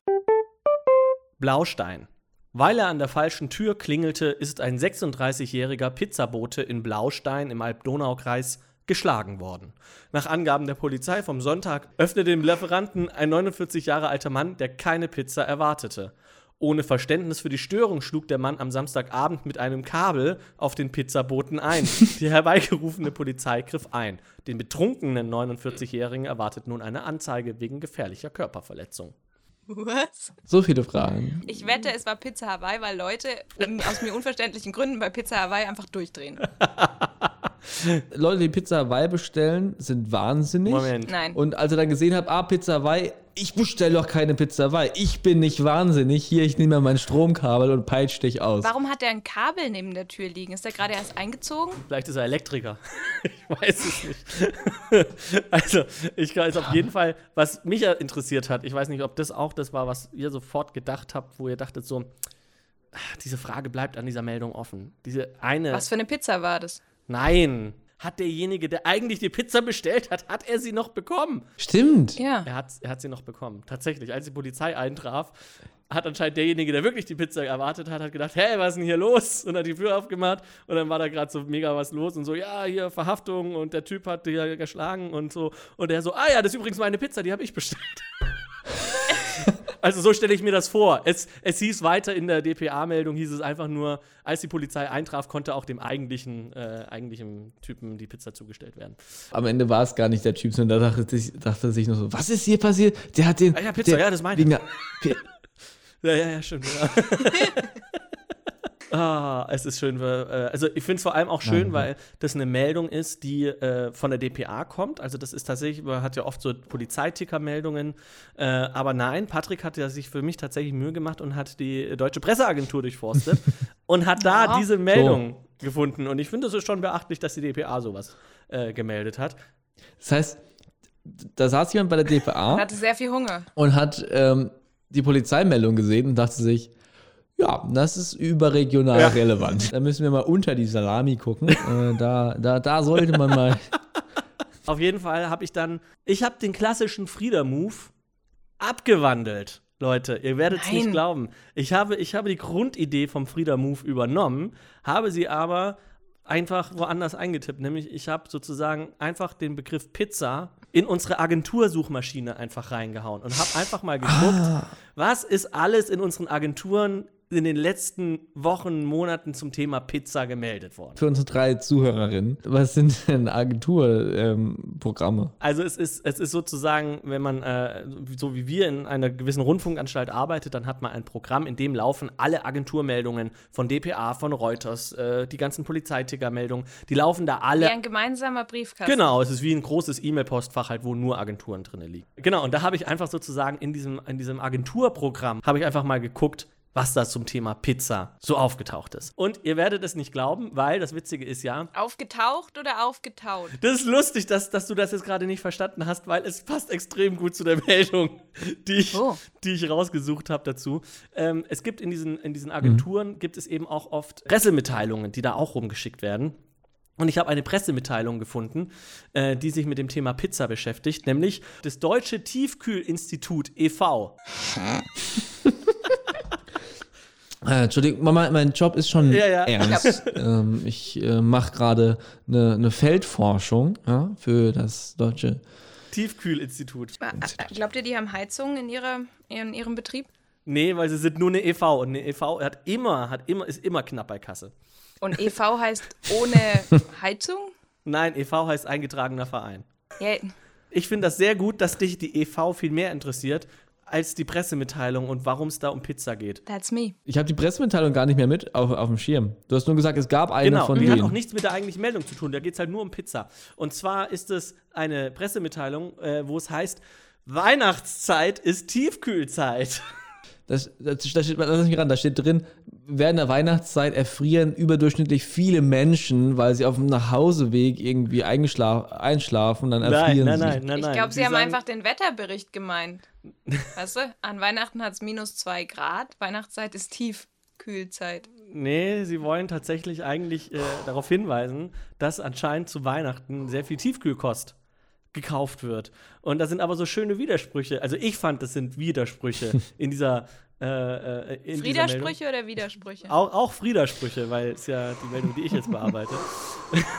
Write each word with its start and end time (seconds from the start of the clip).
Blaustein. 1.39 2.07
Weil 2.53 2.79
er 2.79 2.87
an 2.87 2.99
der 2.99 3.07
falschen 3.07 3.49
Tür 3.49 3.77
klingelte, 3.77 4.27
ist 4.27 4.61
ein 4.61 4.77
36-jähriger 4.77 5.89
Pizzabote 5.89 6.61
in 6.61 6.83
Blaustein 6.83 7.49
im 7.49 7.61
Alb-Donau-Kreis 7.61 8.59
geschlagen 8.87 9.39
worden. 9.39 9.73
Nach 10.11 10.25
Angaben 10.25 10.67
der 10.67 10.75
Polizei 10.75 11.23
vom 11.23 11.41
Sonntag 11.41 11.89
öffnete 11.97 12.31
dem 12.31 12.43
Lieferanten 12.43 13.09
ein 13.09 13.29
49 13.29 13.85
Jahre 13.85 14.09
alter 14.09 14.29
Mann, 14.29 14.57
der 14.57 14.69
keine 14.69 15.07
Pizza 15.07 15.43
erwartete. 15.43 16.13
Ohne 16.59 16.83
Verständnis 16.83 17.41
für 17.41 17.49
die 17.49 17.57
Störung 17.57 18.01
schlug 18.01 18.29
der 18.29 18.37
Mann 18.37 18.57
am 18.57 18.71
Samstagabend 18.71 19.45
mit 19.45 19.57
einem 19.57 19.83
Kabel 19.83 20.39
auf 20.55 20.75
den 20.75 20.93
Pizzaboten 20.93 21.59
ein. 21.59 21.83
Die 22.19 22.29
herbeigerufene 22.29 23.11
Polizei 23.11 23.63
griff 23.63 23.89
ein. 23.91 24.21
Den 24.47 24.57
betrunkenen 24.57 25.29
49-Jährigen 25.29 26.25
erwartet 26.25 26.67
nun 26.67 26.81
eine 26.81 27.03
Anzeige 27.03 27.59
wegen 27.59 27.81
gefährlicher 27.81 28.29
Körperverletzung. 28.29 29.13
Was? 29.67 30.33
So 30.45 30.61
viele 30.61 30.83
Fragen. 30.83 31.41
Ich 31.47 31.65
wette, 31.65 31.93
es 31.93 32.05
war 32.05 32.15
Pizza 32.15 32.47
Hawaii, 32.47 32.79
weil 32.81 32.97
Leute 32.97 33.27
um, 33.65 33.79
aus 33.81 34.01
mir 34.01 34.13
unverständlichen 34.13 34.71
Gründen 34.71 34.99
bei 34.99 35.09
Pizza 35.09 35.41
Hawaii 35.41 35.65
einfach 35.65 35.87
durchdrehen. 35.87 36.39
Leute, 38.13 38.39
die 38.39 38.49
Pizza 38.49 38.77
Hawaii 38.77 39.07
bestellen, 39.07 39.75
sind 39.77 40.11
wahnsinnig. 40.11 40.73
Moment. 40.73 41.09
Nein. 41.09 41.33
Und 41.33 41.55
als 41.55 41.71
ich 41.71 41.77
dann 41.77 41.89
gesehen 41.89 42.15
habe, 42.15 42.29
ah, 42.29 42.43
Pizza 42.43 42.73
Hawaii, 42.75 43.11
ich 43.35 43.55
bestelle 43.55 43.95
doch 43.95 44.07
keine 44.07 44.35
Pizza 44.35 44.65
Hawaii. 44.65 44.91
Ich 44.95 45.21
bin 45.21 45.39
nicht 45.39 45.63
wahnsinnig. 45.63 46.23
Hier, 46.23 46.43
ich 46.43 46.57
nehme 46.57 46.79
mein 46.81 46.97
Stromkabel 46.97 47.71
und 47.71 47.85
peitsche 47.85 48.19
dich 48.19 48.41
aus. 48.41 48.63
Warum 48.63 48.89
hat 48.89 49.01
er 49.01 49.09
ein 49.09 49.23
Kabel 49.23 49.69
neben 49.69 49.93
der 49.93 50.07
Tür 50.07 50.29
liegen? 50.29 50.53
Ist 50.53 50.65
er 50.65 50.71
gerade 50.71 50.93
erst 50.93 51.17
eingezogen? 51.17 51.73
Vielleicht 51.87 52.07
ist 52.07 52.15
er 52.15 52.23
Elektriker. 52.25 52.77
ich 53.23 53.49
weiß 53.49 53.85
es 53.85 54.03
nicht. 54.03 55.47
also, 55.51 55.83
ich 56.15 56.35
weiß 56.35 56.57
auf 56.57 56.73
jeden 56.73 56.91
Fall, 56.91 57.15
was 57.33 57.63
mich 57.65 57.81
ja 57.81 57.93
interessiert 57.93 58.49
hat, 58.49 58.63
ich 58.63 58.73
weiß 58.73 58.89
nicht, 58.89 59.01
ob 59.01 59.15
das 59.15 59.31
auch 59.31 59.53
das 59.53 59.73
war, 59.73 59.87
was 59.87 60.09
ihr 60.13 60.29
sofort 60.29 60.73
gedacht 60.73 61.15
habt, 61.15 61.39
wo 61.39 61.49
ihr 61.49 61.57
dachtet 61.57 61.85
so, 61.85 62.03
ah, 62.91 63.17
diese 63.23 63.37
Frage 63.37 63.69
bleibt 63.69 63.97
an 63.97 64.05
dieser 64.05 64.21
Meldung 64.21 64.51
offen. 64.51 64.93
Diese 65.05 65.33
eine. 65.41 65.73
Was 65.73 65.89
für 65.89 65.95
eine 65.95 66.05
Pizza 66.05 66.41
war 66.43 66.59
das? 66.59 66.81
Nein. 67.07 67.73
Hat 67.99 68.19
derjenige, 68.19 68.67
der 68.67 68.85
eigentlich 68.85 69.19
die 69.19 69.29
Pizza 69.29 69.61
bestellt 69.61 70.11
hat, 70.11 70.27
hat 70.27 70.47
er 70.49 70.59
sie 70.59 70.73
noch 70.73 70.89
bekommen? 70.89 71.45
Stimmt. 71.55 72.19
Ja. 72.19 72.43
Er 72.45 72.55
hat, 72.55 72.73
er 72.81 72.89
hat 72.89 73.01
sie 73.01 73.07
noch 73.07 73.21
bekommen. 73.21 73.63
Tatsächlich, 73.65 74.11
als 74.11 74.25
die 74.25 74.31
Polizei 74.31 74.75
eintraf, 74.75 75.31
hat 75.93 76.05
anscheinend 76.05 76.37
derjenige, 76.37 76.71
der 76.71 76.83
wirklich 76.83 77.05
die 77.05 77.15
Pizza 77.15 77.45
erwartet 77.45 77.89
hat, 77.89 78.01
hat 78.01 78.11
gedacht, 78.11 78.35
hey, 78.35 78.57
was 78.57 78.69
ist 78.69 78.75
denn 78.77 78.85
hier 78.85 78.97
los? 78.97 79.45
Und 79.45 79.55
hat 79.55 79.65
die 79.65 79.75
Tür 79.75 79.97
aufgemacht 79.97 80.43
und 80.67 80.75
dann 80.75 80.89
war 80.89 80.99
da 80.99 81.07
gerade 81.07 81.31
so 81.31 81.43
mega 81.43 81.75
was 81.75 81.91
los 81.91 82.17
und 82.17 82.25
so, 82.25 82.35
ja, 82.35 82.63
hier 82.63 82.89
Verhaftung 82.89 83.55
und 83.55 83.73
der 83.73 83.83
Typ 83.83 84.07
hat 84.07 84.25
hier 84.25 84.57
geschlagen 84.57 85.13
und 85.13 85.31
so. 85.31 85.51
Und 85.77 85.91
er 85.91 86.01
so, 86.01 86.13
ah 86.13 86.25
ja, 86.31 86.41
das 86.41 86.53
ist 86.53 86.55
übrigens 86.55 86.77
meine 86.77 86.97
Pizza, 86.97 87.23
die 87.23 87.31
habe 87.31 87.43
ich 87.43 87.53
bestellt. 87.53 87.81
Also 89.83 89.99
so 90.01 90.13
stelle 90.13 90.33
ich 90.33 90.41
mir 90.41 90.51
das 90.53 90.69
vor. 90.69 91.01
Es, 91.03 91.27
es 91.41 91.59
hieß 91.59 91.83
weiter 91.83 92.15
in 92.15 92.27
der 92.27 92.41
DPA-Meldung, 92.41 93.15
hieß 93.17 93.31
es 93.33 93.41
einfach 93.41 93.67
nur, 93.67 93.99
als 94.23 94.39
die 94.41 94.47
Polizei 94.47 94.89
eintraf, 94.89 95.27
konnte 95.27 95.53
auch 95.53 95.65
dem 95.65 95.77
eigentlichen, 95.79 96.53
äh, 96.53 96.85
eigentlichen 96.89 97.51
Typen 97.61 97.97
die 97.97 98.07
Pizza 98.07 98.33
zugestellt 98.33 98.77
werden. 98.77 98.95
Am 99.31 99.45
Ende 99.45 99.67
war 99.67 99.83
es 99.83 99.93
gar 99.95 100.07
nicht 100.07 100.23
der 100.23 100.33
Typ, 100.35 100.53
sondern 100.53 100.79
da 100.81 100.89
dachte, 100.89 101.17
sich- 101.17 101.33
dachte 101.37 101.71
sich 101.73 101.87
nur 101.87 101.97
so, 101.97 102.13
was 102.13 102.29
ist 102.29 102.43
hier 102.45 102.57
passiert? 102.57 102.95
Der 103.17 103.25
hat 103.25 103.41
den. 103.41 103.55
Ah 103.57 103.59
ja, 103.61 103.71
Pizza, 103.73 103.91
der, 103.91 103.99
ja, 104.05 104.09
das 104.11 104.21
meine 104.23 104.41
ich. 104.41 104.47
Ja, 106.05 106.15
ja, 106.15 106.29
ja, 106.31 106.41
stimmt. 106.41 106.65
Ja. 106.65 106.89
ah, 108.93 109.47
es 109.49 109.65
ist 109.65 109.79
schön. 109.79 109.99
Äh, 109.99 110.03
also 110.51 110.67
ich 110.75 110.83
finde 110.83 110.97
es 110.97 111.03
vor 111.03 111.15
allem 111.15 111.27
auch 111.29 111.41
schön, 111.41 111.63
Nein. 111.69 111.73
weil 111.73 111.95
das 112.19 112.35
eine 112.35 112.45
Meldung 112.45 112.87
ist, 112.89 113.23
die 113.23 113.45
äh, 113.47 113.91
von 113.91 114.11
der 114.11 114.17
DPA 114.19 114.63
kommt. 114.65 115.01
Also 115.01 115.17
das 115.17 115.33
ist 115.33 115.43
tatsächlich, 115.45 115.83
man 115.83 116.01
hat 116.01 116.15
ja 116.15 116.25
oft 116.25 116.41
so 116.41 116.53
Polizeiticker-Meldungen. 116.53 117.95
Äh, 118.37 118.45
aber 118.45 118.93
nein, 118.93 119.27
Patrick 119.27 119.63
hat 119.63 119.77
ja 119.77 119.89
sich 119.89 120.09
für 120.09 120.21
mich 120.21 120.37
tatsächlich 120.37 120.73
Mühe 120.73 120.93
gemacht 120.93 121.21
und 121.21 121.35
hat 121.35 121.59
die 121.59 121.95
deutsche 121.97 122.19
Presseagentur 122.19 122.81
durchforstet 122.81 123.39
und 123.85 124.05
hat 124.05 124.25
da 124.25 124.45
Ja. 124.45 124.57
diese 124.57 124.77
Meldung 124.77 125.37
gefunden. 125.59 126.07
Und 126.07 126.19
ich 126.19 126.29
finde, 126.29 126.47
es 126.47 126.53
ist 126.53 126.65
schon 126.65 126.81
beachtlich, 126.81 127.19
dass 127.19 127.33
die 127.35 127.41
DPA 127.41 127.81
sowas 127.81 128.15
äh, 128.49 128.73
gemeldet 128.73 129.17
hat. 129.19 129.35
Das 129.99 130.11
heißt, 130.11 130.37
da 131.35 131.49
saß 131.49 131.73
jemand 131.73 131.89
bei 131.89 131.95
der 131.97 132.05
Er 132.05 132.19
DPA 132.19 132.57
hatte 132.59 132.75
sehr 132.75 132.95
viel 132.95 133.09
Hunger. 133.09 133.43
und 133.55 133.75
hat 133.75 134.05
ähm, 134.11 134.51
die 134.89 135.01
Polizeimeldung 135.01 135.75
gesehen 135.75 136.05
und 136.07 136.15
dachte 136.15 136.41
sich, 136.41 136.69
ja, 137.43 137.67
das 137.71 137.97
ist 137.97 138.13
überregional 138.13 138.99
Ja. 138.99 139.07
relevant. 139.09 139.73
Da 139.73 139.79
müssen 139.79 140.03
wir 140.03 140.11
mal 140.11 140.21
unter 140.21 140.55
die 140.55 140.65
Salami 140.65 141.15
gucken. 141.17 141.49
äh, 141.49 141.97
da, 141.97 142.35
da, 142.39 142.59
da 142.59 142.83
sollte 142.83 143.17
man 143.17 143.29
mal. 143.29 143.59
Auf 144.65 144.79
jeden 144.79 144.99
Fall 144.99 145.29
habe 145.29 145.43
ich 145.43 145.51
dann, 145.51 145.81
ich 146.05 146.23
habe 146.23 146.35
den 146.41 146.53
klassischen 146.53 147.07
Frieda-Move 147.07 147.73
abgewandelt. 148.59 149.61
Leute, 149.79 150.15
ihr 150.23 150.37
werdet 150.37 150.61
es 150.63 150.71
nicht 150.71 150.91
glauben. 150.91 151.29
Ich 151.55 151.73
habe, 151.73 151.95
ich 151.97 152.15
habe 152.15 152.29
die 152.29 152.37
Grundidee 152.37 153.07
vom 153.07 153.27
Frieda-Move 153.27 153.85
übernommen, 153.85 154.53
habe 154.85 155.11
sie 155.11 155.27
aber 155.27 155.77
einfach 156.23 156.71
woanders 156.77 157.15
eingetippt. 157.15 157.59
Nämlich, 157.59 157.91
ich 157.91 158.07
habe 158.07 158.29
sozusagen 158.29 158.93
einfach 158.99 159.33
den 159.33 159.57
Begriff 159.57 159.91
Pizza 159.91 160.51
in 160.71 160.85
unsere 160.85 161.19
Agentursuchmaschine 161.19 162.37
einfach 162.37 162.71
reingehauen 162.71 163.21
und 163.21 163.37
habe 163.37 163.59
einfach 163.59 163.83
mal 163.83 163.99
geguckt, 163.99 164.39
ah. 164.39 164.67
was 164.95 165.25
ist 165.25 165.53
alles 165.53 165.89
in 165.89 165.99
unseren 165.99 166.27
Agenturen 166.27 167.09
in 167.37 167.43
den 167.43 167.55
letzten 167.55 168.19
Wochen, 168.35 168.83
Monaten 168.85 169.33
zum 169.33 169.51
Thema 169.51 169.79
Pizza 169.79 170.27
gemeldet 170.27 170.77
worden. 170.77 170.97
Für 170.97 171.07
unsere 171.07 171.25
drei 171.25 171.55
Zuhörerinnen, 171.55 172.37
was 172.43 172.73
sind 172.73 173.07
denn 173.07 173.27
Agenturprogramme? 173.27 175.21
Ähm, 175.23 175.29
also 175.39 175.63
es 175.63 175.77
ist, 175.77 176.05
es 176.05 176.19
ist 176.19 176.31
sozusagen, 176.31 176.99
wenn 177.03 177.21
man 177.21 177.43
äh, 177.43 177.85
so 178.17 178.35
wie 178.35 178.47
wir 178.47 178.67
in 178.67 178.85
einer 178.85 179.09
gewissen 179.09 179.41
Rundfunkanstalt 179.41 180.09
arbeitet, 180.09 180.53
dann 180.53 180.65
hat 180.65 180.81
man 180.81 180.91
ein 180.91 181.03
Programm, 181.03 181.47
in 181.47 181.55
dem 181.55 181.75
laufen 181.75 182.11
alle 182.17 182.45
Agenturmeldungen 182.45 183.31
von 183.51 183.67
DPA, 183.67 184.13
von 184.13 184.33
Reuters, 184.33 184.93
äh, 184.93 185.27
die 185.27 185.37
ganzen 185.37 185.63
Polizeiticker-Meldungen, 185.63 186.65
die 186.89 186.95
laufen 186.95 187.25
da 187.25 187.39
alle. 187.39 187.67
Wie 187.67 187.71
ein 187.71 187.81
gemeinsamer 187.81 188.45
Briefkasten. 188.45 188.91
Genau, 188.91 189.21
es 189.21 189.29
ist 189.29 189.41
wie 189.41 189.53
ein 189.53 189.61
großes 189.61 190.03
E-Mail-Postfach 190.03 190.69
halt, 190.69 190.83
wo 190.83 190.95
nur 190.95 191.17
Agenturen 191.17 191.63
drin 191.63 191.81
liegen. 191.81 192.07
Genau, 192.15 192.43
und 192.43 192.53
da 192.53 192.61
habe 192.61 192.75
ich 192.75 192.87
einfach 192.87 193.07
sozusagen 193.07 193.57
in 193.57 193.73
diesem, 193.73 194.01
in 194.07 194.17
diesem 194.17 194.39
Agenturprogramm, 194.39 195.41
habe 195.45 195.59
ich 195.59 195.65
einfach 195.65 195.83
mal 195.83 195.99
geguckt, 195.99 196.47
was 196.73 196.93
da 196.93 197.05
zum 197.05 197.25
Thema 197.25 197.53
Pizza 197.53 198.17
so 198.19 198.37
aufgetaucht 198.37 198.95
ist. 198.95 199.11
Und 199.15 199.39
ihr 199.43 199.57
werdet 199.57 199.83
es 199.83 199.95
nicht 199.95 200.11
glauben, 200.11 200.51
weil 200.53 200.79
das 200.79 200.95
Witzige 200.95 201.25
ist 201.25 201.43
ja. 201.43 201.67
Aufgetaucht 201.73 202.57
oder 202.57 202.85
aufgetaut? 202.85 203.49
Das 203.61 203.81
ist 203.81 203.85
lustig, 203.85 204.25
dass, 204.25 204.49
dass 204.49 204.67
du 204.67 204.75
das 204.75 204.91
jetzt 204.91 205.05
gerade 205.05 205.25
nicht 205.27 205.41
verstanden 205.41 205.85
hast, 205.85 206.07
weil 206.07 206.23
es 206.23 206.43
passt 206.43 206.71
extrem 206.71 207.15
gut 207.15 207.35
zu 207.35 207.43
der 207.43 207.63
Meldung, 207.65 208.21
die 208.67 208.73
ich, 208.73 208.95
oh. 208.95 209.17
die 209.43 209.53
ich 209.53 209.69
rausgesucht 209.69 210.29
habe 210.29 210.43
dazu. 210.43 210.81
Ähm, 211.15 211.45
es 211.49 211.63
gibt 211.63 211.81
in 211.81 211.91
diesen, 211.91 212.17
in 212.19 212.33
diesen 212.33 212.51
Agenturen, 212.51 213.09
mhm. 213.09 213.19
gibt 213.19 213.37
es 213.37 213.47
eben 213.47 213.67
auch 213.67 213.91
oft 213.91 214.23
Pressemitteilungen, 214.25 215.11
die 215.11 215.21
da 215.21 215.33
auch 215.33 215.55
rumgeschickt 215.55 216.01
werden. 216.01 216.35
Und 216.95 217.07
ich 217.07 217.17
habe 217.17 217.29
eine 217.29 217.41
Pressemitteilung 217.41 218.19
gefunden, 218.19 218.71
äh, 219.13 219.35
die 219.35 219.49
sich 219.49 219.65
mit 219.65 219.79
dem 219.79 219.87
Thema 219.87 220.13
Pizza 220.13 220.47
beschäftigt, 220.47 221.07
nämlich 221.07 221.41
das 221.63 221.79
Deutsche 221.79 222.23
Tiefkühlinstitut 222.23 223.51
e.V. 223.55 224.15
Äh, 227.47 227.63
Entschuldigung, 227.63 228.03
Mama, 228.03 228.29
mein 228.31 228.51
Job 228.51 228.75
ist 228.75 228.89
schon 228.89 229.11
ja, 229.11 229.27
ja. 229.27 229.43
ernst. 229.45 230.03
ähm, 230.15 230.61
ich 230.65 231.01
äh, 231.01 231.21
mache 231.21 231.51
gerade 231.51 231.97
eine 232.27 232.57
ne 232.57 232.71
Feldforschung 232.71 233.77
ja, 233.85 234.11
für 234.17 234.51
das 234.51 234.95
deutsche 234.95 235.39
Tiefkühlinstitut. 235.91 236.93
Äh, 237.01 237.53
glaubt 237.53 237.75
ihr, 237.75 237.83
die 237.83 237.95
haben 237.95 238.11
Heizung 238.11 238.57
in, 238.57 238.69
ihrer, 238.69 239.01
in 239.29 239.53
ihrem 239.53 239.75
Betrieb? 239.75 240.07
Nee, 240.45 240.75
weil 240.75 240.89
sie 240.89 240.97
sind 240.97 241.19
nur 241.19 241.29
eine 241.29 241.43
EV 241.43 241.61
und 241.81 241.89
eine 241.89 242.05
EV 242.05 242.41
hat 242.41 242.59
immer, 242.65 243.09
hat 243.09 243.29
immer, 243.29 243.47
ist 243.47 243.63
immer 243.63 243.83
knapp 243.83 244.07
bei 244.07 244.19
Kasse. 244.19 244.51
Und 244.99 245.19
EV 245.19 245.59
heißt 245.59 245.83
ohne 246.19 246.81
Heizung? 247.01 247.51
Nein, 247.85 248.15
EV 248.15 248.47
heißt 248.47 248.67
eingetragener 248.67 249.25
Verein. 249.25 249.63
Yeah. 250.01 250.17
Ich 250.71 250.87
finde 250.87 251.07
das 251.07 251.17
sehr 251.17 251.35
gut, 251.35 251.61
dass 251.61 251.77
dich 251.77 251.97
die 251.99 252.21
EV 252.21 252.53
viel 252.53 252.71
mehr 252.71 252.91
interessiert, 252.91 253.47
als 253.85 254.15
die 254.15 254.23
Pressemitteilung 254.23 255.09
und 255.09 255.25
warum 255.25 255.47
es 255.47 255.59
da 255.59 255.69
um 255.69 255.81
Pizza 255.81 256.15
geht. 256.15 256.45
That's 256.45 256.71
me. 256.71 256.95
Ich 257.05 257.17
habe 257.17 257.25
die 257.25 257.33
Pressemitteilung 257.33 257.93
gar 257.93 258.05
nicht 258.05 258.17
mehr 258.17 258.27
mit 258.27 258.53
auf, 258.55 258.71
auf 258.71 258.87
dem 258.87 258.97
Schirm. 258.97 259.35
Du 259.47 259.55
hast 259.55 259.67
nur 259.67 259.75
gesagt, 259.75 259.97
es 259.97 260.07
gab 260.07 260.31
eine 260.31 260.49
genau, 260.49 260.65
von 260.65 260.75
denen. 260.75 260.85
Genau, 260.85 260.95
die 260.95 261.01
hat 261.01 261.09
auch 261.09 261.13
nichts 261.13 261.33
mit 261.33 261.43
der 261.43 261.51
eigentlichen 261.51 261.81
Meldung 261.81 262.05
zu 262.05 262.15
tun. 262.15 262.31
Da 262.31 262.39
geht 262.39 262.53
es 262.53 262.59
halt 262.59 262.69
nur 262.69 262.81
um 262.81 262.91
Pizza. 262.91 263.29
Und 263.55 263.73
zwar 263.73 264.11
ist 264.11 264.31
es 264.31 264.55
eine 264.73 265.11
Pressemitteilung, 265.11 265.97
äh, 265.99 266.27
wo 266.27 266.37
es 266.37 266.49
heißt, 266.49 266.81
Weihnachtszeit 267.25 268.39
ist 268.39 268.67
Tiefkühlzeit. 268.67 269.81
Das, 270.47 270.71
das, 270.77 270.97
das 271.13 271.25
steht, 271.25 271.37
lass 271.37 271.67
mich 271.67 271.77
ran, 271.77 271.87
da 271.87 271.95
steht 271.95 272.19
drin, 272.19 272.45
während 272.85 273.17
der 273.17 273.29
Weihnachtszeit 273.29 273.93
erfrieren 273.93 274.53
überdurchschnittlich 274.53 275.23
viele 275.23 275.61
Menschen, 275.61 276.37
weil 276.37 276.53
sie 276.55 276.65
auf 276.65 276.75
dem 276.75 276.87
Nachhauseweg 276.87 277.79
irgendwie 277.79 278.23
einschlafen 278.23 279.65
und 279.65 279.71
dann 279.71 279.83
erfrieren 279.83 280.25
nein, 280.25 280.39
nein, 280.39 280.51
sie. 280.51 280.57
Nein, 280.59 280.65
nein, 280.67 280.79
nein, 280.81 280.89
Ich 280.91 280.97
glaube, 280.97 281.13
sie, 281.13 281.19
sie 281.21 281.25
haben 281.25 281.35
einfach 281.35 281.63
den 281.63 281.85
Wetterbericht 281.85 282.51
gemeint. 282.51 283.07
weißt 283.75 283.95
du, 283.95 284.15
an 284.21 284.41
Weihnachten 284.41 284.83
hat 284.83 284.93
es 284.93 285.01
minus 285.01 285.35
zwei 285.35 285.63
Grad, 285.63 286.19
Weihnachtszeit 286.19 286.75
ist 286.75 286.91
Tiefkühlzeit. 286.91 288.29
Nee, 288.51 289.05
sie 289.05 289.21
wollen 289.21 289.47
tatsächlich 289.47 290.03
eigentlich 290.03 290.53
äh, 290.53 290.59
darauf 290.85 291.07
hinweisen, 291.07 291.71
dass 291.99 292.19
anscheinend 292.19 292.67
zu 292.67 292.83
Weihnachten 292.83 293.47
sehr 293.47 293.63
viel 293.63 293.77
Tiefkühlkost 293.77 294.55
gekauft 295.13 295.63
wird. 295.63 295.91
Und 296.21 296.39
da 296.39 296.47
sind 296.47 296.59
aber 296.59 296.75
so 296.75 296.85
schöne 296.85 297.17
Widersprüche. 297.17 297.81
Also 297.81 297.95
ich 297.95 298.17
fand, 298.17 298.41
das 298.41 298.53
sind 298.53 298.77
Widersprüche 298.77 299.51
in 299.77 299.91
dieser 299.91 300.27
äh, 300.59 301.33
äh 301.33 301.39
in 301.43 301.61
Friedersprüche 301.61 302.27
oder 302.27 302.47
Widersprüche? 302.47 303.09
Auch, 303.09 303.33
auch 303.33 303.53
Friedersprüche, 303.53 304.29
weil 304.29 304.51
es 304.51 304.67
ja 304.67 304.93
die 304.93 305.07
Meldung, 305.07 305.35
die 305.35 305.41
ich 305.41 305.51
jetzt 305.51 305.69
bearbeite. 305.69 306.13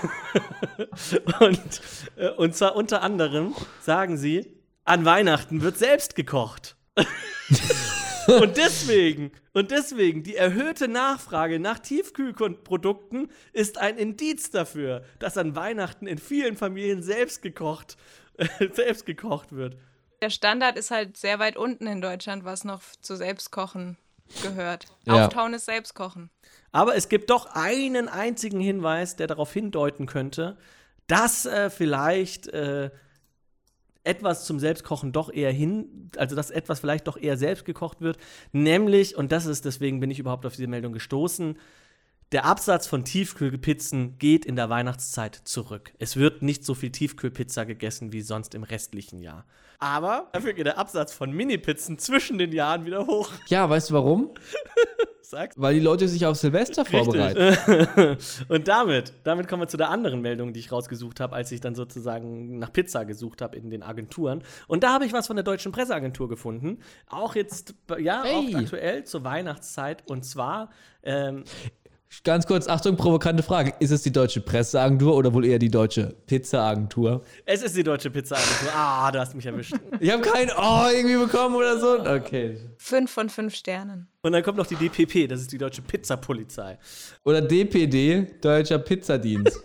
und, 1.41 1.81
äh, 2.17 2.31
und 2.31 2.55
zwar 2.55 2.77
unter 2.77 3.03
anderem 3.03 3.55
sagen 3.81 4.17
sie, 4.17 4.53
an 4.85 5.05
Weihnachten 5.05 5.63
wird 5.63 5.79
selbst 5.79 6.15
gekocht. 6.15 6.77
Und 8.27 8.57
deswegen, 8.57 9.33
und 9.53 9.71
deswegen, 9.71 10.23
die 10.23 10.37
erhöhte 10.37 10.89
Nachfrage 10.89 11.59
nach 11.59 11.79
Tiefkühlprodukten 11.79 13.31
ist 13.53 13.79
ein 13.79 13.97
Indiz 13.97 14.51
dafür, 14.51 15.05
dass 15.19 15.37
an 15.39 15.57
Weihnachten 15.57 16.07
in 16.07 16.19
vielen 16.19 16.57
Familien 16.57 17.03
selbst 17.03 17.43
gekocht, 17.43 17.97
selbst 18.73 19.07
gekocht 19.07 19.53
wird. 19.53 19.77
Der 20.23 20.31
Standard 20.31 20.79
ist 20.79 20.91
halt 20.91 21.17
sehr 21.17 21.39
weit 21.39 21.57
unten 21.57 21.87
in 21.87 22.01
Deutschland, 22.01 22.45
was 22.45 22.65
noch 22.65 22.83
zu 23.01 23.17
Selbstkochen 23.17 23.99
gehört. 24.43 24.87
Ja. 25.05 25.27
Auftauen 25.27 25.55
ist 25.55 25.67
Selbstkochen. 25.67 26.31
Aber 26.73 26.97
es 26.97 27.09
gibt 27.09 27.31
doch 27.31 27.47
einen 27.55 28.09
einzigen 28.09 28.61
Hinweis, 28.61 29.17
der 29.17 29.27
darauf 29.27 29.53
hindeuten 29.53 30.07
könnte, 30.07 30.57
dass 31.07 31.47
äh, 31.47 31.71
vielleicht 31.71 32.49
äh, 32.49 32.91
etwas 34.05 34.45
zum 34.45 34.59
Selbstkochen 34.59 35.13
doch 35.13 35.33
eher 35.33 35.51
hin, 35.51 36.11
also 36.17 36.37
dass 36.37 36.51
etwas 36.51 36.81
vielleicht 36.81 37.07
doch 37.09 37.17
eher 37.17 37.37
selbst 37.37 37.65
gekocht 37.65 38.01
wird, 38.01 38.19
nämlich, 38.53 39.17
und 39.17 39.33
das 39.33 39.47
ist, 39.47 39.65
deswegen 39.65 40.01
bin 40.01 40.11
ich 40.11 40.19
überhaupt 40.19 40.47
auf 40.47 40.55
diese 40.55 40.69
Meldung 40.69 40.93
gestoßen, 40.93 41.57
der 42.33 42.45
Absatz 42.45 42.87
von 42.87 43.05
Tiefkühlpizzen 43.05 44.19
geht 44.19 44.45
in 44.45 44.57
der 44.57 44.71
Weihnachtszeit 44.71 45.41
zurück. 45.45 45.93
Es 45.99 46.17
wird 46.17 46.43
nicht 46.43 46.65
so 46.65 46.75
viel 46.75 46.91
Tiefkühlpizza 46.91 47.65
gegessen 47.65 48.13
wie 48.13 48.23
sonst 48.23 48.55
im 48.55 48.63
restlichen 48.63 49.21
Jahr. 49.21 49.45
Aber 49.79 50.29
dafür 50.33 50.53
geht 50.53 50.67
der 50.67 50.79
Absatz 50.79 51.13
von 51.13 51.31
Mini-Pizzen 51.31 51.99
zwischen 51.99 52.39
den 52.39 52.53
Jahren 52.53 52.87
wieder 52.87 53.07
hoch. 53.07 53.31
Ja, 53.49 53.69
weißt 53.69 53.91
du 53.91 53.95
warum? 53.95 54.31
Sag's. 55.21 55.57
Weil 55.59 55.75
die 55.75 55.81
Leute 55.81 56.07
sich 56.07 56.27
auf 56.27 56.37
Silvester 56.37 56.85
vorbereiten. 56.85 58.17
und 58.49 58.69
damit, 58.69 59.13
damit 59.25 59.49
kommen 59.49 59.63
wir 59.63 59.69
zu 59.69 59.77
der 59.77 59.91
anderen 59.91 60.21
Meldung, 60.21 60.53
die 60.53 60.61
ich 60.61 60.71
rausgesucht 60.71 61.19
habe, 61.21 61.35
als 61.35 61.51
ich 61.51 61.61
dann 61.61 61.75
sozusagen 61.75 62.59
nach 62.59 62.73
Pizza 62.73 63.05
gesucht 63.05 63.43
habe 63.43 63.57
in 63.57 63.71
den 63.71 63.83
Agenturen. 63.83 64.43
Und 64.69 64.85
da 64.85 64.93
habe 64.93 65.07
ich 65.07 65.13
was 65.13 65.27
von 65.27 65.37
der 65.37 65.43
Deutschen 65.43 65.73
Presseagentur 65.73 66.29
gefunden. 66.29 66.79
Auch 67.09 67.35
jetzt, 67.35 67.75
ja, 67.99 68.23
hey. 68.23 68.55
auch 68.55 68.59
aktuell 68.59 69.05
zur 69.05 69.25
Weihnachtszeit. 69.25 70.09
Und 70.09 70.25
zwar 70.25 70.71
ähm, 71.03 71.45
Ganz 72.23 72.47
kurz, 72.47 72.69
Achtung, 72.69 72.97
provokante 72.97 73.43
Frage. 73.43 73.75
Ist 73.81 73.91
es 73.91 74.03
die 74.03 74.13
deutsche 74.13 74.41
Presseagentur 74.41 75.15
oder 75.15 75.33
wohl 75.35 75.45
eher 75.45 75.59
die 75.59 75.71
deutsche 75.71 76.15
Pizzaagentur? 76.27 77.23
Es 77.45 77.63
ist 77.63 77.77
die 77.77 77.83
deutsche 77.83 78.11
Pizzaagentur. 78.11 78.69
Ah, 78.75 79.11
du 79.11 79.19
hast 79.19 79.35
mich 79.35 79.47
erwischt. 79.47 79.75
ich 80.01 80.11
habe 80.11 80.23
kein 80.23 80.51
Oh 80.57 80.87
irgendwie 80.95 81.17
bekommen 81.17 81.57
oder 81.57 81.79
so. 81.79 82.01
Okay. 82.01 82.59
Fünf 82.77 83.11
von 83.11 83.29
fünf 83.29 83.55
Sternen. 83.55 84.09
Und 84.23 84.33
dann 84.33 84.43
kommt 84.43 84.59
noch 84.59 84.67
die 84.67 84.77
DPP, 84.77 85.29
das 85.29 85.41
ist 85.41 85.53
die 85.53 85.59
deutsche 85.59 85.83
Pizzapolizei. 85.83 86.79
Oder 87.25 87.41
DPD, 87.43 88.39
deutscher 88.41 88.79
Pizzadienst. 88.79 89.61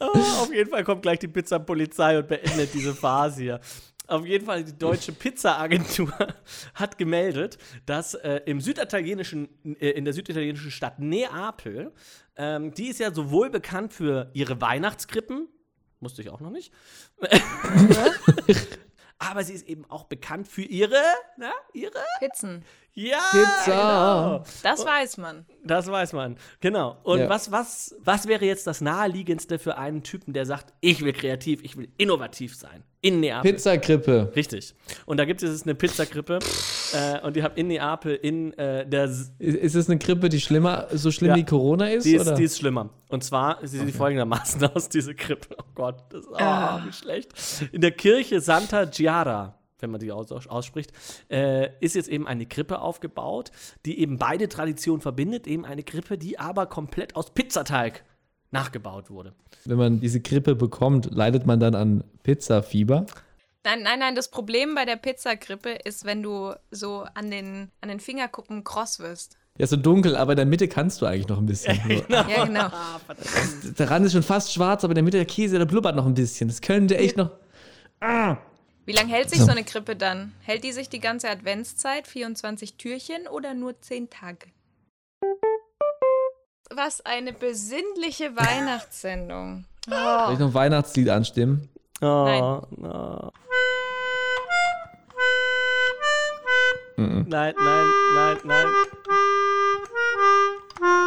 oh, 0.00 0.04
auf 0.42 0.52
jeden 0.52 0.70
Fall 0.70 0.84
kommt 0.84 1.02
gleich 1.02 1.18
die 1.18 1.28
Pizzapolizei 1.28 2.18
und 2.18 2.28
beendet 2.28 2.74
diese 2.74 2.94
Phase 2.94 3.42
hier. 3.42 3.60
Auf 4.08 4.26
jeden 4.26 4.46
Fall, 4.46 4.64
die 4.64 4.76
deutsche 4.76 5.12
Pizza-Agentur 5.12 6.12
hat 6.74 6.98
gemeldet, 6.98 7.58
dass 7.86 8.14
äh, 8.14 8.40
im 8.46 8.60
süditalienischen, 8.60 9.48
äh, 9.80 9.90
in 9.90 10.04
der 10.04 10.12
süditalienischen 10.12 10.70
Stadt 10.70 10.98
Neapel, 10.98 11.92
ähm, 12.36 12.74
die 12.74 12.88
ist 12.88 13.00
ja 13.00 13.12
sowohl 13.12 13.50
bekannt 13.50 13.92
für 13.92 14.30
ihre 14.34 14.60
Weihnachtskrippen, 14.60 15.48
musste 16.00 16.20
ich 16.20 16.30
auch 16.30 16.40
noch 16.40 16.50
nicht, 16.50 16.72
aber 19.18 19.44
sie 19.44 19.52
ist 19.52 19.68
eben 19.68 19.84
auch 19.88 20.04
bekannt 20.04 20.48
für 20.48 20.62
ihre, 20.62 21.00
na, 21.36 21.52
ihre 21.72 22.00
Pizzen. 22.18 22.64
Ja, 22.92 23.20
Pizza. 23.30 23.64
Genau. 23.64 24.44
Das 24.62 24.84
weiß 24.84 25.16
man. 25.18 25.46
Das 25.64 25.86
weiß 25.86 26.12
man, 26.12 26.36
genau. 26.60 26.98
Und 27.04 27.20
ja. 27.20 27.28
was, 27.28 27.52
was, 27.52 27.94
was 28.00 28.26
wäre 28.26 28.44
jetzt 28.44 28.66
das 28.66 28.80
Naheliegendste 28.80 29.60
für 29.60 29.78
einen 29.78 30.02
Typen, 30.02 30.32
der 30.32 30.44
sagt, 30.44 30.74
ich 30.80 31.02
will 31.04 31.12
kreativ, 31.12 31.62
ich 31.62 31.76
will 31.76 31.88
innovativ 31.98 32.56
sein? 32.56 32.84
In 33.04 33.18
Neapel. 33.18 33.52
Pizzakrippe. 33.52 34.32
Richtig. 34.36 34.74
Und 35.06 35.16
da 35.16 35.24
gibt 35.24 35.42
es 35.42 35.64
eine 35.64 35.74
Pizzakrippe 35.74 36.38
äh, 36.94 37.20
und 37.26 37.34
die 37.34 37.42
hat 37.42 37.58
in 37.58 37.66
Neapel 37.66 38.14
in 38.14 38.52
äh, 38.56 38.86
der. 38.86 39.06
Ist, 39.06 39.32
ist 39.40 39.74
es 39.74 39.90
eine 39.90 39.98
Krippe, 39.98 40.28
die 40.28 40.40
schlimmer, 40.40 40.86
so 40.92 41.10
schlimm 41.10 41.30
ja, 41.30 41.36
wie 41.36 41.44
Corona 41.44 41.88
ist? 41.88 42.04
Die 42.04 42.14
ist, 42.14 42.22
oder? 42.22 42.34
die 42.34 42.44
ist 42.44 42.58
schlimmer. 42.58 42.90
Und 43.08 43.24
zwar 43.24 43.58
sieht 43.66 43.80
okay. 43.80 43.90
sie 43.90 43.98
folgendermaßen 43.98 44.64
aus, 44.74 44.88
diese 44.88 45.16
Krippe. 45.16 45.56
Oh 45.58 45.64
Gott, 45.74 45.96
das 46.10 46.20
ist 46.20 46.30
oh, 46.30 46.36
ah. 46.38 46.80
wie 46.86 46.92
schlecht. 46.92 47.32
In 47.72 47.80
der 47.80 47.90
Kirche 47.90 48.40
Santa 48.40 48.84
Giara 48.84 49.58
wenn 49.82 49.90
man 49.90 49.98
die 49.98 50.12
aus, 50.12 50.30
ausspricht, 50.30 50.92
äh, 51.28 51.70
ist 51.80 51.96
jetzt 51.96 52.08
eben 52.08 52.28
eine 52.28 52.46
Krippe 52.46 52.80
aufgebaut, 52.80 53.50
die 53.84 53.98
eben 53.98 54.16
beide 54.16 54.48
Traditionen 54.48 55.00
verbindet. 55.00 55.48
Eben 55.48 55.64
eine 55.64 55.82
Krippe, 55.82 56.16
die 56.16 56.38
aber 56.38 56.66
komplett 56.66 57.16
aus 57.16 57.34
Pizzateig 57.34 58.04
nachgebaut 58.52 59.10
wurde. 59.10 59.32
Wenn 59.64 59.78
man 59.78 60.00
diese 60.00 60.20
Grippe 60.20 60.54
bekommt, 60.54 61.08
leidet 61.12 61.46
man 61.46 61.58
dann 61.60 61.74
an 61.74 62.04
Pizzafieber? 62.22 63.06
Nein, 63.64 63.82
nein, 63.82 63.98
nein, 64.00 64.14
das 64.14 64.30
Problem 64.30 64.74
bei 64.74 64.84
der 64.84 64.96
Pizzagrippe 64.96 65.70
ist, 65.84 66.04
wenn 66.04 66.22
du 66.22 66.52
so 66.70 67.04
an 67.14 67.30
den, 67.30 67.70
an 67.80 67.88
den 67.88 68.00
Fingerkuppen 68.00 68.64
kross 68.64 68.98
wirst. 68.98 69.38
Ja, 69.58 69.66
so 69.66 69.76
dunkel, 69.76 70.16
aber 70.16 70.32
in 70.32 70.36
der 70.36 70.46
Mitte 70.46 70.66
kannst 70.66 71.00
du 71.02 71.06
eigentlich 71.06 71.28
noch 71.28 71.38
ein 71.38 71.46
bisschen. 71.46 71.78
Ja, 72.08 72.44
genau. 72.44 72.60
Ah, 72.72 72.98
verdammt. 73.04 73.78
Der 73.78 73.90
Rand 73.90 74.06
ist 74.06 74.12
schon 74.12 74.22
fast 74.22 74.52
schwarz, 74.52 74.82
aber 74.82 74.92
in 74.92 74.96
der 74.96 75.04
Mitte 75.04 75.18
der 75.18 75.26
Käse, 75.26 75.58
der 75.58 75.66
blubbert 75.66 75.94
noch 75.94 76.06
ein 76.06 76.14
bisschen. 76.14 76.48
Das 76.48 76.60
könnte 76.60 76.96
echt 76.96 77.16
noch. 77.16 77.30
Wie 78.84 78.92
lange 78.92 79.12
hält 79.12 79.30
sich 79.30 79.38
So. 79.38 79.44
so 79.44 79.52
eine 79.52 79.62
Krippe 79.62 79.94
dann? 79.94 80.32
Hält 80.40 80.64
die 80.64 80.72
sich 80.72 80.88
die 80.88 80.98
ganze 80.98 81.28
Adventszeit, 81.30 82.08
24 82.08 82.74
Türchen 82.78 83.28
oder 83.28 83.54
nur 83.54 83.80
10 83.80 84.10
Tage? 84.10 84.46
Was 86.74 87.04
eine 87.04 87.32
besinnliche 87.32 88.34
Weihnachtssendung. 88.36 89.64
Soll 89.86 89.98
Oh. 89.98 90.32
ich 90.32 90.38
noch 90.38 90.48
ein 90.48 90.54
Weihnachtslied 90.54 91.08
anstimmen? 91.10 91.68
Oh, 92.00 92.06
Nein. 92.24 92.40
no. 92.78 93.32
Nein, 96.96 97.54
nein, 97.58 97.86
nein, 98.14 98.38
nein. 98.44 98.66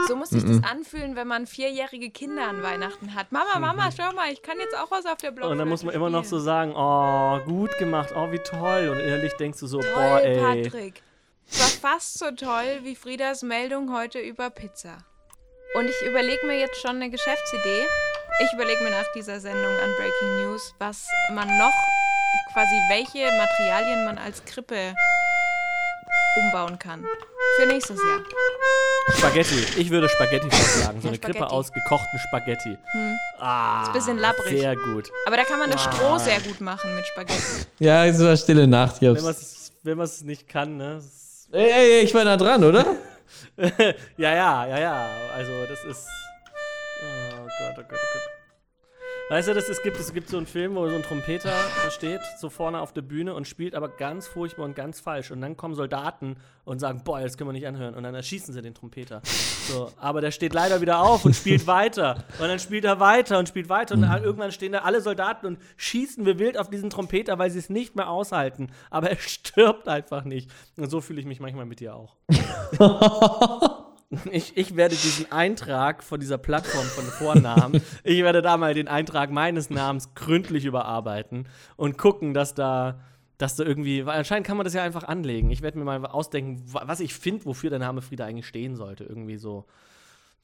So 0.08 0.16
muss 0.16 0.30
sich 0.30 0.44
das 0.44 0.62
anfühlen, 0.64 1.16
wenn 1.16 1.28
man 1.28 1.48
vierjährige 1.48 2.10
Kinder 2.12 2.48
an 2.48 2.62
Weihnachten 2.64 3.16
hat. 3.16 3.32
Mama, 3.32 3.60
Mama, 3.60 3.90
schau 3.96 4.12
mal, 4.14 4.32
ich 4.32 4.42
kann 4.42 4.60
jetzt 4.60 4.78
auch 4.78 4.92
was 4.92 5.06
auf 5.06 5.18
der 5.18 5.32
Blockflöte 5.32 5.52
Und 5.52 5.58
dann 5.58 5.68
muss 5.70 5.84
man 5.84 5.94
immer 5.96 6.10
noch 6.10 6.24
so 6.26 6.40
sagen, 6.40 6.74
oh, 6.76 7.40
gut 7.46 7.78
gemacht, 7.78 8.10
oh, 8.16 8.32
wie 8.32 8.40
toll. 8.40 8.90
Und 8.90 9.00
innerlich 9.00 9.34
denkst 9.34 9.60
du 9.60 9.68
so, 9.68 9.80
Toll, 9.80 9.92
boah, 9.96 10.22
ey. 10.22 10.40
Patrick. 10.64 11.02
Es 11.50 11.60
war 11.84 11.92
fast 11.92 12.18
so 12.20 12.32
toll 12.32 12.80
wie 12.84 12.96
Friedas 12.96 13.42
Meldung 13.44 13.94
heute 13.96 14.20
über 14.20 14.50
Pizza. 14.50 14.98
Und 15.78 15.90
ich 15.90 16.08
überlege 16.08 16.46
mir 16.48 16.58
jetzt 16.60 16.80
schon 16.82 16.92
eine 16.98 17.10
Geschäftsidee. 17.10 17.84
Ich 18.44 18.54
überlege 18.54 18.82
mir 18.84 18.92
nach 18.92 19.06
dieser 19.16 19.40
Sendung 19.40 19.72
an 19.78 19.90
Breaking 19.98 20.46
News, 20.46 20.74
was 20.80 21.06
man 21.34 21.48
noch, 21.58 21.74
quasi 22.54 22.76
welche 22.90 23.26
Materialien 23.32 24.06
man 24.06 24.18
als 24.18 24.44
Krippe 24.46 24.94
umbauen 26.38 26.78
kann. 26.80 27.04
Für 27.58 27.66
nächstes 27.68 27.98
Jahr. 27.98 28.20
Spaghetti. 29.18 29.66
Ich 29.78 29.90
würde 29.90 30.10
Spaghetti 30.10 30.50
vorschlagen. 30.50 31.00
So 31.02 31.08
Ja, 31.08 31.12
eine 31.12 31.20
Krippe 31.20 31.38
Spaghetti. 31.38 31.54
aus 31.56 31.72
gekochten 31.72 32.20
Spaghetti. 32.28 32.78
Ah, 33.40 33.82
Ist 33.84 33.88
ein 33.90 33.94
bisschen 33.94 34.18
labbrig. 34.18 34.60
Sehr 34.60 34.76
gut. 34.76 35.10
Aber 35.28 35.38
da 35.38 35.44
kann 35.44 35.60
man 35.60 35.72
das 35.72 35.84
Stroh 35.84 36.18
sehr 36.18 36.40
gut 36.42 36.60
machen 36.62 36.94
mit 36.96 37.06
Spaghetti. 37.08 37.66
Ja, 37.80 38.06
es 38.06 38.22
war 38.22 38.36
stille 38.36 38.68
Nacht. 38.68 39.02
Wenn 39.02 39.98
man 39.98 40.06
es 40.06 40.22
nicht 40.24 40.48
kann, 40.50 40.78
ne? 40.78 41.02
Ey, 41.52 41.70
ey, 41.72 41.92
ey, 41.94 42.00
ich 42.02 42.14
war 42.14 42.24
nah 42.26 42.36
dran, 42.38 42.64
oder? 42.64 42.86
ja, 44.18 44.34
ja, 44.34 44.66
ja, 44.68 44.80
ja. 44.80 45.10
Also, 45.36 45.66
das 45.68 45.84
ist. 45.86 46.08
Oh 47.04 47.44
Gott, 47.44 47.78
oh 47.78 47.84
Gott, 47.88 48.00
oh 48.00 48.14
Gott. 48.14 48.35
Weißt 49.28 49.48
du, 49.48 49.56
das, 49.56 49.68
es, 49.70 49.82
gibt, 49.82 50.00
es 50.00 50.14
gibt 50.14 50.30
so 50.30 50.38
einen 50.38 50.46
Film, 50.46 50.76
wo 50.76 50.88
so 50.88 50.94
ein 50.94 51.02
Trompeter 51.02 51.52
steht, 51.90 52.22
so 52.40 52.52
vorne 52.52 52.80
auf 52.80 52.94
der 52.94 53.02
Bühne 53.02 53.34
und 53.34 53.48
spielt 53.48 53.74
aber 53.74 53.90
ganz 53.90 54.28
furchtbar 54.28 54.66
und 54.66 54.76
ganz 54.76 55.00
falsch. 55.00 55.32
Und 55.32 55.42
dann 55.42 55.58
kommen 55.58 55.74
Soldaten 55.74 56.36
und 56.64 56.78
sagen, 56.78 57.02
boah, 57.04 57.20
das 57.20 57.36
können 57.36 57.48
wir 57.48 57.54
nicht 57.54 57.66
anhören. 57.66 57.96
Und 57.96 58.04
dann 58.04 58.14
erschießen 58.14 58.54
sie 58.54 58.62
den 58.62 58.76
Trompeter. 58.76 59.22
So, 59.24 59.92
aber 59.98 60.22
der 60.22 60.30
steht 60.30 60.54
leider 60.54 60.80
wieder 60.80 61.00
auf 61.00 61.26
und 61.26 61.36
spielt 61.36 61.66
weiter. 61.66 62.24
Und 62.40 62.50
dann 62.50 62.60
spielt 62.60 62.86
er 62.86 63.00
weiter 63.00 63.40
und 63.40 63.50
spielt 63.50 63.68
weiter. 63.68 63.96
Und 63.96 64.04
dann 64.04 64.24
irgendwann 64.24 64.52
stehen 64.52 64.74
da 64.74 64.80
alle 64.80 65.02
Soldaten 65.02 65.48
und 65.48 65.60
schießen 65.78 66.24
wie 66.24 66.38
wild 66.38 66.56
auf 66.60 66.70
diesen 66.70 66.92
Trompeter, 66.92 67.40
weil 67.40 67.50
sie 67.50 67.58
es 67.58 67.72
nicht 67.72 67.96
mehr 67.96 68.12
aushalten. 68.12 68.70
Aber 68.92 69.10
er 69.10 69.18
stirbt 69.18 69.88
einfach 69.88 70.24
nicht. 70.24 70.52
Und 70.78 70.92
so 70.92 71.02
fühle 71.02 71.20
ich 71.20 71.26
mich 71.26 71.40
manchmal 71.40 71.66
mit 71.66 71.80
dir 71.80 71.96
auch. 71.96 72.16
Ich, 74.32 74.56
ich 74.56 74.76
werde 74.76 74.96
diesen 74.96 75.32
Eintrag 75.32 76.04
von 76.04 76.20
dieser 76.20 76.38
Plattform 76.38 76.86
von 76.86 77.04
Vornamen, 77.06 77.82
ich 78.04 78.22
werde 78.22 78.42
da 78.42 78.56
mal 78.58 78.74
den 78.74 78.88
Eintrag 78.88 79.32
meines 79.32 79.70
Namens 79.70 80.14
gründlich 80.14 80.64
überarbeiten 80.66 81.48
und 81.76 81.98
gucken, 81.98 82.34
dass 82.34 82.54
da, 82.54 83.00
dass 83.40 83.56
da 83.56 83.64
irgendwie, 83.64 84.06
weil 84.06 84.18
anscheinend 84.20 84.46
kann 84.48 84.58
man 84.58 84.64
das 84.64 84.74
ja 84.76 84.84
einfach 84.84 85.04
anlegen. 85.06 85.50
Ich 85.50 85.62
werde 85.62 85.78
mir 85.80 85.86
mal 85.86 86.06
ausdenken, 86.06 86.64
wa- 86.72 86.84
was 86.86 87.00
ich 87.00 87.14
finde, 87.16 87.46
wofür 87.46 87.70
der 87.72 87.80
Name 87.80 88.02
Frieda 88.02 88.26
eigentlich 88.26 88.46
stehen 88.48 88.76
sollte. 88.76 89.04
Irgendwie 89.04 89.38
so, 89.38 89.66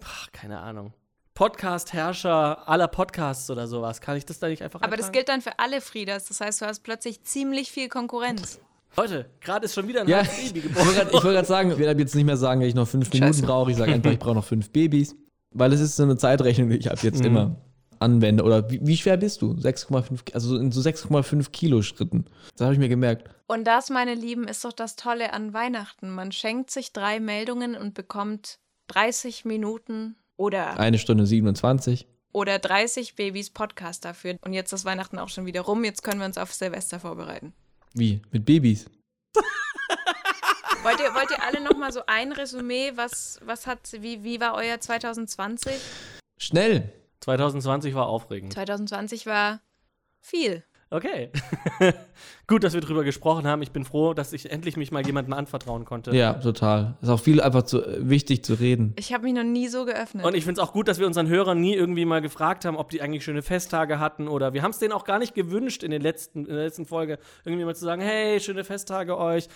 ach, 0.03 0.31
keine 0.31 0.59
Ahnung. 0.59 0.93
Podcast-Herrscher 1.35 2.67
aller 2.67 2.87
Podcasts 2.87 3.49
oder 3.51 3.67
sowas. 3.67 4.01
Kann 4.01 4.17
ich 4.17 4.25
das 4.25 4.39
da 4.39 4.47
nicht 4.47 4.63
einfach 4.63 4.81
Aber 4.81 4.97
das 4.97 5.07
eintragen? 5.07 5.13
gilt 5.13 5.29
dann 5.29 5.41
für 5.41 5.59
alle 5.59 5.81
Friedas. 5.81 6.25
Das 6.25 6.41
heißt, 6.41 6.61
du 6.61 6.65
hast 6.65 6.81
plötzlich 6.81 7.23
ziemlich 7.23 7.71
viel 7.71 7.87
Konkurrenz. 7.89 8.59
Leute, 8.97 9.25
gerade 9.39 9.65
ist 9.65 9.73
schon 9.73 9.87
wieder 9.87 10.01
ein 10.01 10.07
Ja, 10.07 10.23
Baby 10.23 10.63
wollte 10.63 10.67
geboren. 10.67 11.07
ich 11.07 11.13
wollte 11.13 11.27
gerade 11.29 11.47
sagen, 11.47 11.71
ich 11.71 11.77
werde 11.77 11.99
jetzt 12.01 12.15
nicht 12.15 12.25
mehr 12.25 12.37
sagen, 12.37 12.59
dass 12.61 12.67
ich 12.69 12.75
noch 12.75 12.87
fünf 12.87 13.11
Minuten 13.13 13.33
Scheiße. 13.33 13.45
brauche. 13.45 13.71
Ich 13.71 13.77
sage 13.77 13.93
einfach, 13.93 14.11
ich 14.11 14.19
brauche 14.19 14.35
noch 14.35 14.45
fünf 14.45 14.69
Babys. 14.71 15.15
Weil 15.53 15.73
es 15.73 15.81
ist 15.81 15.95
so 15.95 16.03
eine 16.03 16.17
Zeitrechnung, 16.17 16.69
die 16.69 16.77
ich 16.77 16.89
ab 16.91 17.01
jetzt 17.03 17.19
Mhm. 17.19 17.25
immer 17.25 17.55
anwende. 17.99 18.43
Oder 18.43 18.69
wie, 18.71 18.79
wie 18.83 18.97
schwer 18.97 19.17
bist 19.17 19.41
du? 19.41 19.53
6,5, 19.53 20.25
Ki- 20.25 20.33
also 20.33 20.57
in 20.57 20.71
so 20.71 20.81
6,5 20.81 21.51
Kilo 21.51 21.81
Schritten. 21.81 22.25
Das 22.55 22.65
habe 22.65 22.73
ich 22.73 22.79
mir 22.79 22.89
gemerkt. 22.89 23.29
Und 23.47 23.65
das, 23.65 23.89
meine 23.89 24.15
Lieben, 24.15 24.47
ist 24.47 24.63
doch 24.65 24.73
das 24.73 24.95
Tolle 24.95 25.33
an 25.33 25.53
Weihnachten. 25.53 26.09
Man 26.09 26.31
schenkt 26.31 26.71
sich 26.71 26.93
drei 26.93 27.19
Meldungen 27.19 27.75
und 27.75 27.93
bekommt 27.93 28.59
30 28.87 29.45
Minuten 29.45 30.15
oder, 30.37 30.79
Eine 30.79 30.97
Stunde 30.97 31.25
27. 31.27 32.07
oder 32.33 32.57
30 32.59 33.15
Babys 33.15 33.49
Podcast 33.51 34.05
dafür. 34.05 34.37
Und 34.43 34.53
jetzt 34.53 34.71
ist 34.73 34.85
Weihnachten 34.85 35.19
auch 35.19 35.29
schon 35.29 35.45
wieder 35.45 35.61
rum. 35.61 35.83
Jetzt 35.83 36.01
können 36.03 36.19
wir 36.19 36.25
uns 36.25 36.37
auf 36.37 36.53
Silvester 36.53 36.99
vorbereiten. 36.99 37.53
Wie? 37.93 38.21
Mit 38.31 38.45
Babys? 38.45 38.85
Wollt 40.83 40.99
ihr, 40.99 41.13
wollt 41.13 41.29
ihr 41.29 41.43
alle 41.43 41.61
noch 41.61 41.77
mal 41.77 41.91
so 41.91 42.01
ein 42.07 42.31
Resümee? 42.31 42.93
Was, 42.95 43.39
was 43.43 43.67
hat, 43.67 43.79
wie, 43.99 44.23
wie 44.23 44.39
war 44.39 44.55
euer 44.55 44.79
2020? 44.79 45.79
Schnell. 46.37 46.91
2020 47.19 47.93
war 47.93 48.07
aufregend. 48.07 48.53
2020 48.53 49.27
war 49.27 49.61
viel. 50.19 50.63
Okay. 50.93 51.29
Gut, 52.47 52.65
dass 52.65 52.73
wir 52.73 52.81
drüber 52.81 53.05
gesprochen 53.05 53.47
haben. 53.47 53.61
Ich 53.61 53.71
bin 53.71 53.85
froh, 53.85 54.13
dass 54.13 54.33
ich 54.33 54.51
endlich 54.51 54.75
mich 54.75 54.91
mal 54.91 55.05
jemandem 55.05 55.33
anvertrauen 55.33 55.85
konnte. 55.85 56.13
Ja, 56.13 56.33
total. 56.33 56.97
Ist 57.01 57.07
auch 57.07 57.19
viel 57.19 57.39
einfach 57.41 57.63
zu, 57.63 57.81
äh, 57.81 58.09
wichtig 58.09 58.43
zu 58.43 58.55
reden. 58.55 58.93
Ich 58.97 59.13
habe 59.13 59.23
mich 59.23 59.33
noch 59.33 59.43
nie 59.45 59.69
so 59.69 59.85
geöffnet. 59.85 60.25
Und 60.25 60.35
ich 60.35 60.43
finde 60.43 60.61
es 60.61 60.67
auch 60.67 60.73
gut, 60.73 60.89
dass 60.89 60.99
wir 60.99 61.07
unseren 61.07 61.29
Hörern 61.29 61.61
nie 61.61 61.73
irgendwie 61.73 62.03
mal 62.03 62.21
gefragt 62.21 62.65
haben, 62.65 62.75
ob 62.75 62.89
die 62.89 63.01
eigentlich 63.01 63.23
schöne 63.23 63.41
Festtage 63.41 63.99
hatten 63.99 64.27
oder 64.27 64.53
wir 64.53 64.63
haben 64.63 64.71
es 64.71 64.79
denen 64.79 64.91
auch 64.91 65.05
gar 65.05 65.17
nicht 65.17 65.33
gewünscht 65.33 65.81
in, 65.83 65.91
den 65.91 66.01
letzten, 66.01 66.39
in 66.45 66.53
der 66.53 66.65
letzten 66.65 66.85
Folge, 66.85 67.19
irgendwie 67.45 67.63
mal 67.63 67.75
zu 67.75 67.85
sagen, 67.85 68.01
hey, 68.01 68.41
schöne 68.41 68.65
Festtage 68.65 69.17
euch. 69.17 69.47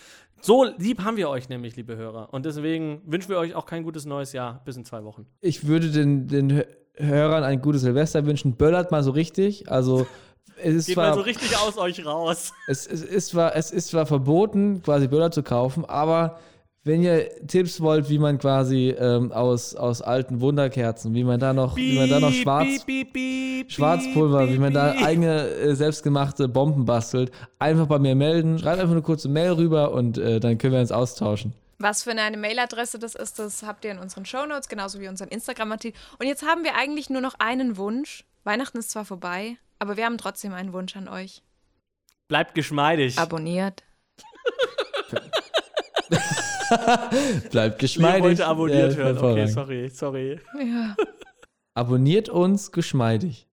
So 0.41 0.63
lieb 0.77 1.03
haben 1.03 1.17
wir 1.17 1.27
euch 1.29 1.49
nämlich, 1.49 1.75
liebe 1.75 1.97
Hörer. 1.97 2.33
Und 2.33 2.45
deswegen 2.45 3.01
wünschen 3.05 3.27
wir 3.29 3.39
euch 3.39 3.55
auch 3.55 3.65
kein 3.65 3.83
gutes 3.83 4.05
neues 4.05 4.31
Jahr 4.31 4.61
bis 4.63 4.77
in 4.77 4.85
zwei 4.85 5.03
Wochen. 5.03 5.25
Ich 5.41 5.67
würde 5.67 5.89
den, 5.91 6.27
den 6.27 6.51
Hö- 6.53 6.65
Hörern 6.97 7.43
ein 7.43 7.61
gutes 7.61 7.81
Silvester 7.81 8.25
wünschen. 8.25 8.55
Böllert 8.55 8.89
mal 8.91 9.03
so 9.03 9.11
richtig. 9.11 9.69
Also, 9.69 10.07
es 10.61 10.75
ist 10.75 10.85
Geht 10.87 10.95
zwar. 10.95 11.09
mal 11.09 11.15
so 11.15 11.21
richtig 11.21 11.57
aus 11.57 11.77
euch 11.77 12.05
raus. 12.05 12.51
Es, 12.67 12.87
es, 12.87 13.03
ist 13.03 13.27
zwar, 13.29 13.55
es 13.55 13.71
ist 13.71 13.89
zwar 13.89 14.05
verboten, 14.05 14.81
quasi 14.81 15.07
Böller 15.07 15.31
zu 15.31 15.43
kaufen, 15.43 15.85
aber 15.85 16.39
wenn 16.85 17.01
ihr 17.01 17.29
Tipps 17.47 17.81
wollt, 17.81 18.09
wie 18.09 18.19
man 18.19 18.37
quasi 18.37 18.95
ähm, 18.97 19.31
aus, 19.31 19.75
aus 19.75 20.03
alten 20.03 20.39
Wunderkerzen, 20.39 21.15
wie 21.15 21.23
man 21.23 21.39
da 21.39 21.51
noch, 21.51 21.75
wie 21.75 21.97
man 21.97 22.07
da 22.07 22.19
noch 22.19 22.31
Schwarz, 22.31 22.85
Piep, 22.85 22.85
piep, 22.85 23.13
piep, 23.13 23.71
Schwarzpulver, 23.71 24.49
wie 24.49 24.59
man 24.59 24.71
da 24.71 24.91
eigene 25.03 25.47
äh, 25.49 25.75
selbstgemachte 25.75 26.47
Bomben 26.47 26.85
bastelt, 26.85 27.31
einfach 27.57 27.87
bei 27.87 27.97
mir 27.97 28.13
melden. 28.13 28.59
Schreibt 28.59 28.79
einfach 28.79 28.91
eine 28.91 29.01
kurze 29.01 29.29
Mail 29.29 29.53
rüber 29.53 29.93
und 29.93 30.19
äh, 30.19 30.39
dann 30.39 30.59
können 30.59 30.73
wir 30.73 30.79
uns 30.79 30.91
austauschen. 30.91 31.53
Was 31.79 32.03
für 32.03 32.11
eine 32.11 32.37
Mailadresse 32.37 32.99
das 32.99 33.15
ist, 33.15 33.39
das 33.39 33.63
habt 33.63 33.83
ihr 33.83 33.91
in 33.91 33.97
unseren 33.97 34.25
Shownotes, 34.25 34.69
genauso 34.69 34.99
wie 34.99 35.07
unseren 35.07 35.29
Instagram-Artikel. 35.29 35.99
Und 36.19 36.27
jetzt 36.27 36.45
haben 36.45 36.63
wir 36.63 36.75
eigentlich 36.75 37.09
nur 37.09 37.21
noch 37.21 37.33
einen 37.39 37.77
Wunsch. 37.77 38.25
Weihnachten 38.43 38.77
ist 38.77 38.91
zwar 38.91 39.05
vorbei, 39.05 39.57
aber 39.79 39.97
wir 39.97 40.05
haben 40.05 40.17
trotzdem 40.17 40.53
einen 40.53 40.73
Wunsch 40.73 40.95
an 40.95 41.07
euch. 41.07 41.43
Bleibt 42.27 42.55
geschmeidig. 42.55 43.17
Abonniert. 43.19 43.83
Bleibt 47.51 47.75
Ich 47.75 47.79
geschmeidig. 47.93 48.23
wollte 48.23 48.47
abonniert 48.47 48.91
Ja, 48.93 48.97
hören. 48.97 49.17
Okay, 49.17 49.47
sorry, 49.47 49.89
sorry. 49.89 50.39
Ja. 50.59 50.95
Abonniert 51.73 52.29
uns 52.29 52.71
geschmeidig. 52.71 53.47